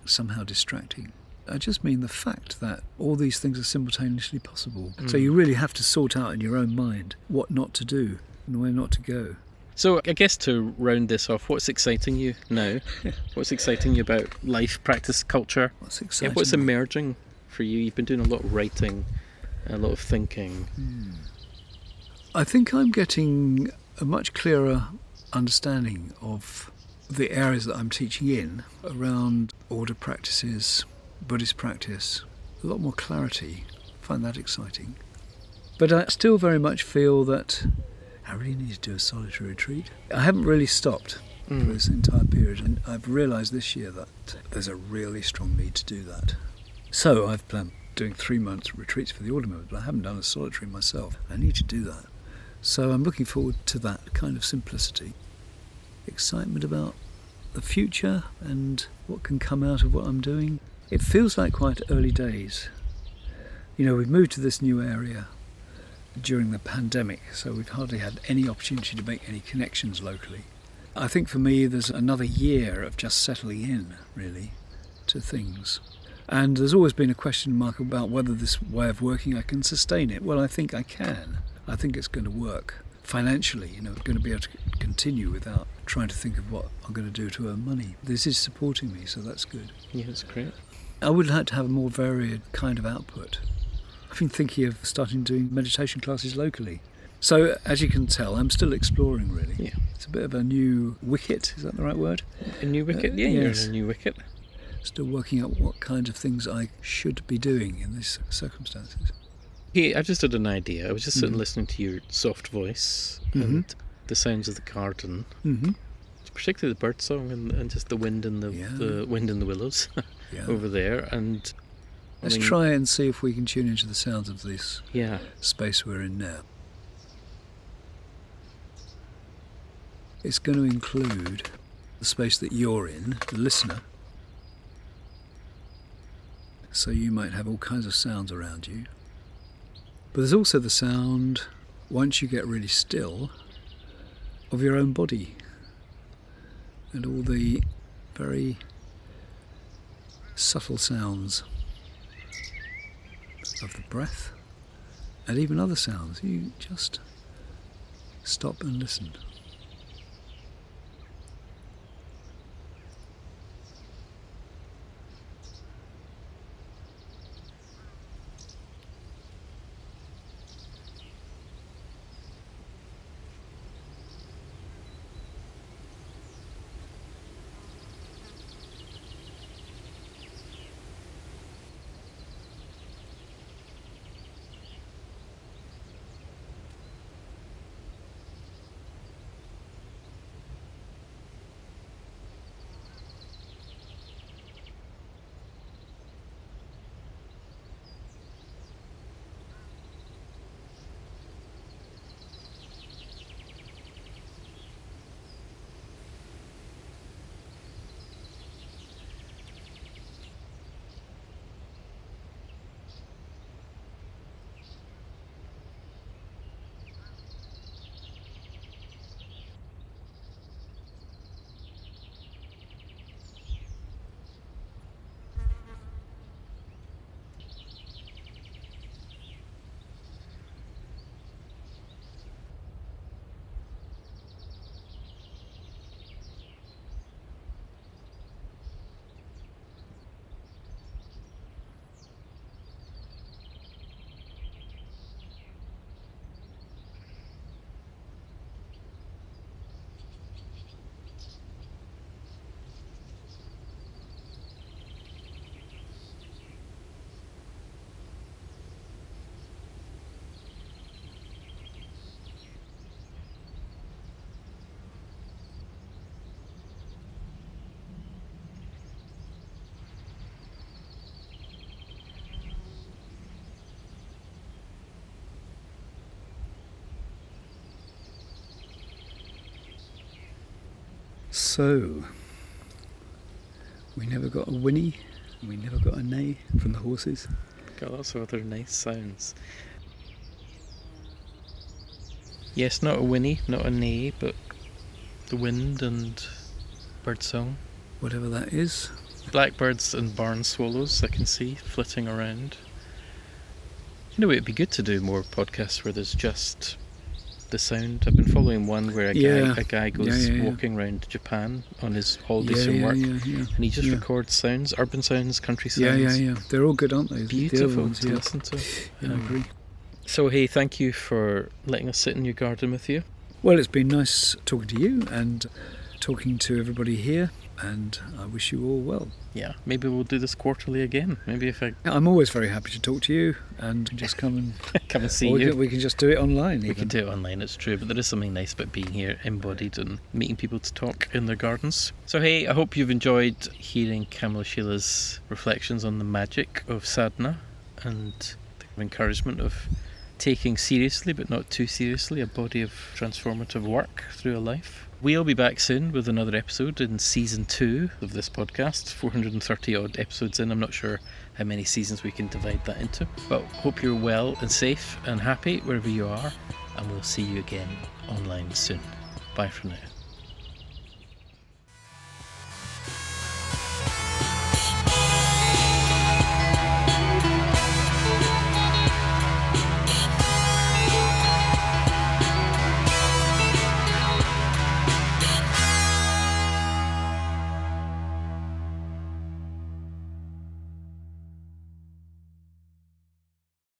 somehow 0.05 0.43
distracting. 0.43 1.11
I 1.47 1.57
just 1.57 1.83
mean 1.83 1.99
the 2.01 2.07
fact 2.07 2.59
that 2.61 2.81
all 2.97 3.15
these 3.15 3.39
things 3.39 3.59
are 3.59 3.63
simultaneously 3.63 4.39
possible. 4.39 4.93
So 5.07 5.17
Mm. 5.17 5.21
you 5.21 5.33
really 5.33 5.55
have 5.55 5.73
to 5.73 5.83
sort 5.83 6.15
out 6.15 6.33
in 6.33 6.39
your 6.41 6.55
own 6.55 6.75
mind 6.75 7.15
what 7.27 7.51
not 7.51 7.73
to 7.75 7.85
do 7.85 8.19
and 8.47 8.61
where 8.61 8.71
not 8.71 8.91
to 8.91 9.01
go. 9.01 9.35
So 9.75 9.99
I 10.05 10.13
guess 10.13 10.37
to 10.37 10.73
round 10.77 11.09
this 11.09 11.29
off, 11.29 11.49
what's 11.49 11.67
exciting 11.67 12.15
you 12.15 12.35
now? 12.49 12.79
what's 13.33 13.51
exciting 13.51 13.95
you 13.95 14.01
about 14.01 14.27
life, 14.43 14.81
practice, 14.83 15.23
culture? 15.23 15.73
What's 15.79 16.01
Yeah, 16.21 16.29
what's 16.29 16.53
emerging 16.53 17.15
for 17.49 17.63
you? 17.63 17.79
You've 17.79 17.95
been 17.95 18.05
doing 18.05 18.19
a 18.21 18.23
lot 18.23 18.43
of 18.43 18.53
writing, 18.53 19.05
a 19.67 19.77
lot 19.77 19.91
of 19.91 19.99
thinking. 19.99 20.67
I 22.35 22.43
think 22.43 22.73
I'm 22.73 22.91
getting 22.91 23.69
a 23.99 24.05
much 24.05 24.33
clearer 24.33 24.87
understanding 25.33 26.13
of 26.21 26.71
the 27.09 27.31
areas 27.31 27.65
that 27.65 27.75
I'm 27.75 27.89
teaching 27.89 28.27
in 28.29 28.63
around 28.83 29.53
order 29.69 29.93
practices, 29.93 30.85
Buddhist 31.27 31.57
practice, 31.57 32.23
a 32.63 32.67
lot 32.67 32.79
more 32.79 32.93
clarity. 32.93 33.65
I 34.01 34.05
find 34.05 34.23
that 34.25 34.37
exciting. 34.37 34.95
But 35.79 35.91
I 35.91 36.05
still 36.05 36.37
very 36.37 36.59
much 36.59 36.83
feel 36.83 37.23
that 37.25 37.65
I 38.27 38.33
really 38.35 38.55
need 38.55 38.73
to 38.73 38.79
do 38.79 38.95
a 38.95 38.99
solitary 38.99 39.49
retreat. 39.49 39.89
I 40.13 40.21
haven't 40.21 40.45
really 40.45 40.65
stopped 40.65 41.19
for 41.47 41.55
Mm. 41.55 41.73
this 41.73 41.87
entire 41.87 42.23
period, 42.23 42.59
and 42.59 42.79
I've 42.87 43.09
realised 43.09 43.51
this 43.51 43.75
year 43.75 43.91
that 43.91 44.07
there's 44.51 44.67
a 44.69 44.75
really 44.75 45.21
strong 45.21 45.57
need 45.57 45.75
to 45.75 45.85
do 45.85 46.01
that. 46.03 46.35
So 46.91 47.27
I've 47.27 47.45
planned 47.49 47.71
doing 47.95 48.13
three 48.13 48.39
months 48.39 48.75
retreats 48.75 49.11
for 49.11 49.23
the 49.23 49.29
order 49.31 49.47
members, 49.47 49.67
but 49.69 49.77
I 49.77 49.81
haven't 49.81 50.03
done 50.03 50.17
a 50.17 50.23
solitary 50.23 50.67
myself. 50.71 51.17
I 51.29 51.35
need 51.37 51.55
to 51.55 51.63
do 51.63 51.83
that. 51.83 52.05
So 52.61 52.91
I'm 52.91 53.03
looking 53.03 53.25
forward 53.25 53.55
to 53.67 53.79
that 53.79 54.13
kind 54.13 54.37
of 54.37 54.45
simplicity. 54.45 55.13
Excitement 56.07 56.63
about 56.63 56.95
the 57.53 57.61
future 57.61 58.23
and 58.41 58.85
what 59.07 59.23
can 59.23 59.37
come 59.37 59.63
out 59.63 59.83
of 59.83 59.93
what 59.93 60.05
I'm 60.07 60.21
doing. 60.21 60.59
It 60.89 61.01
feels 61.01 61.37
like 61.37 61.53
quite 61.53 61.81
early 61.89 62.11
days. 62.11 62.69
You 63.77 63.85
know, 63.85 63.95
we've 63.95 64.09
moved 64.09 64.31
to 64.33 64.41
this 64.41 64.61
new 64.61 64.81
area 64.81 65.27
during 66.21 66.51
the 66.51 66.59
pandemic, 66.59 67.21
so 67.33 67.51
we've 67.53 67.69
hardly 67.69 67.97
had 67.97 68.19
any 68.27 68.47
opportunity 68.47 68.95
to 68.95 69.03
make 69.03 69.27
any 69.27 69.39
connections 69.39 70.03
locally. 70.03 70.41
I 70.95 71.07
think 71.07 71.27
for 71.27 71.39
me, 71.39 71.65
there's 71.65 71.89
another 71.89 72.23
year 72.23 72.83
of 72.83 72.97
just 72.97 73.17
settling 73.17 73.63
in, 73.63 73.95
really, 74.13 74.51
to 75.07 75.19
things. 75.19 75.79
And 76.29 76.57
there's 76.57 76.73
always 76.73 76.93
been 76.93 77.09
a 77.09 77.15
question 77.15 77.55
mark 77.55 77.79
about 77.79 78.09
whether 78.09 78.33
this 78.33 78.61
way 78.61 78.89
of 78.89 79.01
working 79.01 79.35
I 79.35 79.41
can 79.41 79.63
sustain 79.63 80.11
it. 80.11 80.21
Well, 80.21 80.39
I 80.39 80.47
think 80.47 80.73
I 80.73 80.83
can. 80.83 81.39
I 81.67 81.75
think 81.75 81.97
it's 81.97 82.07
going 82.07 82.25
to 82.25 82.29
work 82.29 82.82
financially. 83.03 83.69
You 83.69 83.81
know, 83.81 83.93
going 84.03 84.17
to 84.17 84.23
be 84.23 84.31
able 84.31 84.41
to 84.41 84.49
continue 84.79 85.29
without 85.29 85.67
trying 85.85 86.07
to 86.07 86.15
think 86.15 86.37
of 86.37 86.51
what 86.51 86.65
I'm 86.85 86.93
going 86.93 87.07
to 87.07 87.11
do 87.11 87.29
to 87.29 87.49
earn 87.49 87.65
money. 87.65 87.95
This 88.03 88.25
is 88.25 88.37
supporting 88.37 88.93
me, 88.93 89.05
so 89.05 89.21
that's 89.21 89.45
good. 89.45 89.71
Yeah, 89.91 90.05
that's 90.07 90.23
great. 90.23 90.53
I 91.01 91.09
would 91.09 91.27
like 91.27 91.47
to 91.47 91.55
have 91.55 91.65
a 91.65 91.69
more 91.69 91.89
varied 91.89 92.41
kind 92.53 92.79
of 92.79 92.85
output. 92.85 93.39
I've 94.09 94.19
been 94.19 94.29
thinking 94.29 94.65
of 94.65 94.77
starting 94.85 95.23
doing 95.23 95.49
meditation 95.53 95.99
classes 95.99 96.35
locally. 96.35 96.81
So, 97.19 97.57
as 97.65 97.81
you 97.81 97.87
can 97.87 98.07
tell, 98.07 98.35
I'm 98.35 98.49
still 98.49 98.73
exploring 98.73 99.31
really. 99.31 99.55
Yeah. 99.57 99.75
It's 99.95 100.05
a 100.05 100.09
bit 100.09 100.23
of 100.23 100.33
a 100.33 100.43
new 100.43 100.97
wicket, 101.01 101.53
is 101.57 101.63
that 101.63 101.77
the 101.77 101.83
right 101.83 101.97
word? 101.97 102.21
A 102.61 102.65
new 102.65 102.85
wicket? 102.85 103.13
Uh, 103.13 103.15
yeah, 103.15 103.27
yes. 103.27 103.65
a 103.65 103.71
new 103.71 103.87
wicket. 103.87 104.17
Still 104.83 105.05
working 105.05 105.41
out 105.41 105.59
what 105.59 105.79
kind 105.79 106.09
of 106.09 106.15
things 106.15 106.47
I 106.47 106.69
should 106.81 107.25
be 107.25 107.37
doing 107.37 107.79
in 107.79 107.95
these 107.95 108.19
circumstances. 108.29 109.13
Hey, 109.73 109.95
I 109.95 110.01
just 110.03 110.21
had 110.21 110.33
an 110.35 110.45
idea. 110.45 110.87
I 110.87 110.91
was 110.91 111.03
just 111.03 111.19
sitting 111.19 111.35
Mhm. 111.35 111.39
listening 111.39 111.67
to 111.67 111.81
your 111.83 111.99
soft 112.09 112.49
voice 112.49 113.19
Mhm. 113.33 113.41
and 113.41 113.75
the 114.07 114.15
sounds 114.15 114.47
of 114.47 114.55
the 114.55 114.61
garden, 114.61 115.25
Mm-hmm. 115.43 115.71
particularly 116.33 116.73
the 116.73 116.79
bird 116.79 117.01
song 117.01 117.31
and, 117.31 117.51
and 117.51 117.71
just 117.71 117.89
the 117.89 117.97
wind 117.97 118.25
in 118.25 118.39
the, 118.39 118.51
Yeah. 118.51 118.69
the 118.69 119.05
wind 119.07 119.29
in 119.31 119.39
the 119.39 119.45
willows 119.45 119.87
Yeah. 120.31 120.45
over 120.45 120.69
there. 120.69 120.99
And 121.11 121.51
I 122.21 122.25
Let's 122.25 122.37
mean, 122.37 122.43
try 122.47 122.67
and 122.71 122.87
see 122.87 123.07
if 123.07 123.21
we 123.23 123.33
can 123.33 123.45
tune 123.45 123.67
into 123.67 123.87
the 123.87 123.95
sounds 123.95 124.29
of 124.29 124.43
this 124.43 124.81
Yeah, 124.93 125.19
space 125.41 125.85
we're 125.85 126.01
in 126.01 126.17
now. 126.17 126.41
It's 130.23 130.39
going 130.39 130.57
to 130.57 130.63
include 130.63 131.49
the 131.99 132.05
space 132.05 132.37
that 132.37 132.51
you're 132.53 132.87
in, 132.87 133.17
the 133.29 133.37
listener. 133.37 133.81
So 136.71 136.91
you 136.91 137.11
might 137.11 137.33
have 137.33 137.47
all 137.47 137.57
kinds 137.57 137.85
of 137.85 137.93
sounds 137.93 138.31
around 138.31 138.67
you. 138.67 138.85
But 140.13 140.21
there's 140.21 140.33
also 140.33 140.59
the 140.59 140.69
sound, 140.69 141.41
once 141.89 142.21
you 142.21 142.27
get 142.27 142.45
really 142.45 142.67
still, 142.67 143.31
of 144.51 144.61
your 144.61 144.75
own 144.75 144.93
body 144.93 145.35
and 146.91 147.03
all 147.03 147.23
the 147.23 147.63
very 148.13 148.59
subtle 150.35 150.77
sounds 150.77 151.41
of 153.63 153.73
the 153.73 153.81
breath 153.89 154.31
and 155.25 155.39
even 155.39 155.59
other 155.59 155.75
sounds. 155.75 156.23
You 156.23 156.51
just 156.59 156.99
stop 158.23 158.61
and 158.61 158.77
listen. 158.77 159.13
So, 281.55 282.03
we 283.95 284.07
never 284.07 284.27
got 284.27 284.47
a 284.47 284.51
whinny, 284.51 284.95
we 285.47 285.55
never 285.55 285.77
got 285.77 285.93
a 285.93 286.01
neigh 286.01 286.39
from 286.59 286.71
the 286.71 286.79
horses. 286.79 287.27
got 287.79 287.93
lots 287.93 288.15
of 288.15 288.23
other 288.23 288.43
nice 288.43 288.73
sounds. 288.73 289.35
Yes, 292.55 292.81
not 292.81 292.97
a 292.97 293.03
whinny, 293.03 293.39
not 293.47 293.67
a 293.67 293.69
neigh, 293.69 294.13
but 294.19 294.33
the 295.27 295.35
wind 295.35 295.83
and 295.83 296.25
bird 297.03 297.21
song. 297.21 297.57
Whatever 297.99 298.29
that 298.29 298.51
is, 298.51 298.89
Blackbirds 299.31 299.93
and 299.93 300.15
barn 300.15 300.43
swallows 300.43 301.03
I 301.03 301.07
can 301.07 301.27
see 301.27 301.53
flitting 301.53 302.07
around. 302.07 302.57
You 304.17 304.25
know, 304.25 304.31
it'd 304.31 304.43
be 304.43 304.53
good 304.53 304.71
to 304.71 304.81
do 304.81 305.01
more 305.01 305.21
podcasts 305.21 305.83
where 305.83 305.93
there's 305.93 306.15
just 306.15 306.77
the 307.53 307.59
sound. 307.59 308.03
I've 308.07 308.15
been 308.15 308.25
following 308.25 308.65
one 308.65 308.95
where 308.95 309.11
a 309.11 309.13
Yeah. 309.13 309.53
guy 309.53 309.61
a 309.61 309.63
guy 309.63 309.89
goes 309.91 310.27
Yeah, 310.27 310.33
yeah, 310.37 310.43
walking 310.43 310.75
around 310.75 311.05
Japan 311.07 311.63
on 311.83 311.93
his 311.93 312.15
holidays 312.27 312.65
from 312.65 312.81
work, 312.81 312.95
and 312.95 313.47
he 313.63 313.69
just 313.69 313.89
records 313.89 314.33
sounds, 314.33 314.73
urban 314.79 315.03
sounds, 315.03 315.39
country 315.39 315.69
sounds. 315.69 315.85
Yeah, 315.85 315.95
yeah, 315.95 316.15
yeah. 316.15 316.35
They're 316.49 316.65
all 316.65 316.73
good, 316.73 316.91
aren't 316.91 317.11
they? 317.11 317.25
Beautiful 317.27 317.83
ones, 317.83 317.99
to 317.99 318.07
listen 318.15 318.39
to. 318.41 318.57
Yeah, 318.57 319.09
I 319.09 319.13
Um, 319.13 319.25
agree. 319.25 319.43
So 320.05 320.29
hey, 320.29 320.47
thank 320.47 320.79
you 320.79 320.91
for 320.93 321.49
letting 321.67 321.87
us 321.89 321.99
sit 321.99 322.17
in 322.17 322.25
your 322.25 322.33
garden 322.33 322.71
with 322.71 322.89
you. 322.89 323.03
Well, 323.43 323.59
it's 323.59 323.67
been 323.67 323.87
nice 323.89 324.35
talking 324.45 324.67
to 324.69 324.81
you 324.81 325.03
and 325.11 325.45
talking 325.99 326.39
to 326.39 326.59
everybody 326.59 326.95
here, 326.95 327.29
and 327.59 327.99
I 328.19 328.25
wish 328.25 328.51
you 328.51 328.65
all 328.65 328.79
well. 328.79 329.07
Yeah, 329.33 329.53
maybe 329.65 329.87
we'll 329.87 330.03
do 330.03 330.19
this 330.19 330.35
quarterly 330.35 330.81
again. 330.81 331.17
Maybe 331.25 331.47
if 331.47 331.61
I 331.61 331.73
I'm 331.85 332.07
always 332.07 332.29
very 332.29 332.49
happy 332.49 332.71
to 332.71 332.79
talk 332.79 333.01
to 333.03 333.13
you 333.13 333.35
and 333.57 333.89
just 333.95 334.17
come 334.17 334.37
and 334.37 334.53
come 334.89 335.03
and 335.03 335.11
see 335.11 335.29
you. 335.29 335.49
can, 335.49 335.57
we 335.57 335.67
can 335.67 335.79
just 335.79 335.97
do 335.97 336.09
it 336.09 336.17
online. 336.17 336.61
We 336.61 336.73
can 336.73 336.87
do 336.87 336.99
it 336.99 337.07
online, 337.07 337.41
it's 337.41 337.55
true, 337.55 337.77
but 337.77 337.87
there 337.87 337.97
is 337.97 338.07
something 338.07 338.33
nice 338.33 338.53
about 338.53 338.71
being 338.71 338.91
here 338.91 339.19
embodied 339.23 339.77
and 339.77 339.99
meeting 340.13 340.35
people 340.35 340.59
to 340.59 340.73
talk 340.73 341.09
in 341.13 341.25
their 341.25 341.35
gardens. 341.35 341.93
So, 342.05 342.21
hey, 342.21 342.47
I 342.47 342.53
hope 342.53 342.75
you've 342.75 342.91
enjoyed 342.91 343.47
hearing 343.53 344.05
Kamalashila's 344.05 345.19
reflections 345.29 345.85
on 345.85 345.99
the 345.99 346.05
magic 346.05 346.63
of 346.67 346.85
sadhana 346.85 347.39
and 347.83 348.13
the 348.75 348.81
encouragement 348.81 349.39
of 349.39 349.67
taking 350.17 350.57
seriously, 350.57 351.13
but 351.13 351.29
not 351.29 351.49
too 351.49 351.67
seriously, 351.67 352.21
a 352.21 352.27
body 352.27 352.61
of 352.61 352.71
transformative 352.95 353.63
work 353.63 354.05
through 354.13 354.37
a 354.37 354.39
life. 354.39 354.87
We'll 355.03 355.25
be 355.25 355.33
back 355.33 355.59
soon 355.59 355.91
with 355.91 356.07
another 356.07 356.33
episode 356.33 356.79
in 356.79 356.97
season 356.97 357.43
two 357.43 357.89
of 357.99 358.13
this 358.13 358.29
podcast, 358.29 358.89
430 358.93 359.75
odd 359.75 359.99
episodes 359.99 360.39
in. 360.39 360.49
I'm 360.49 360.61
not 360.61 360.73
sure 360.73 361.01
how 361.33 361.43
many 361.43 361.65
seasons 361.65 362.03
we 362.03 362.11
can 362.11 362.29
divide 362.29 362.63
that 362.63 362.79
into. 362.79 363.05
But 363.27 363.41
hope 363.41 363.83
you're 363.83 363.99
well 363.99 364.37
and 364.39 364.49
safe 364.49 364.97
and 365.05 365.19
happy 365.19 365.59
wherever 365.59 365.89
you 365.89 366.07
are, 366.07 366.31
and 366.77 366.89
we'll 366.89 367.03
see 367.03 367.21
you 367.21 367.39
again 367.39 367.67
online 368.07 368.49
soon. 368.53 368.79
Bye 369.35 369.49
for 369.49 369.67
now. 369.67 369.92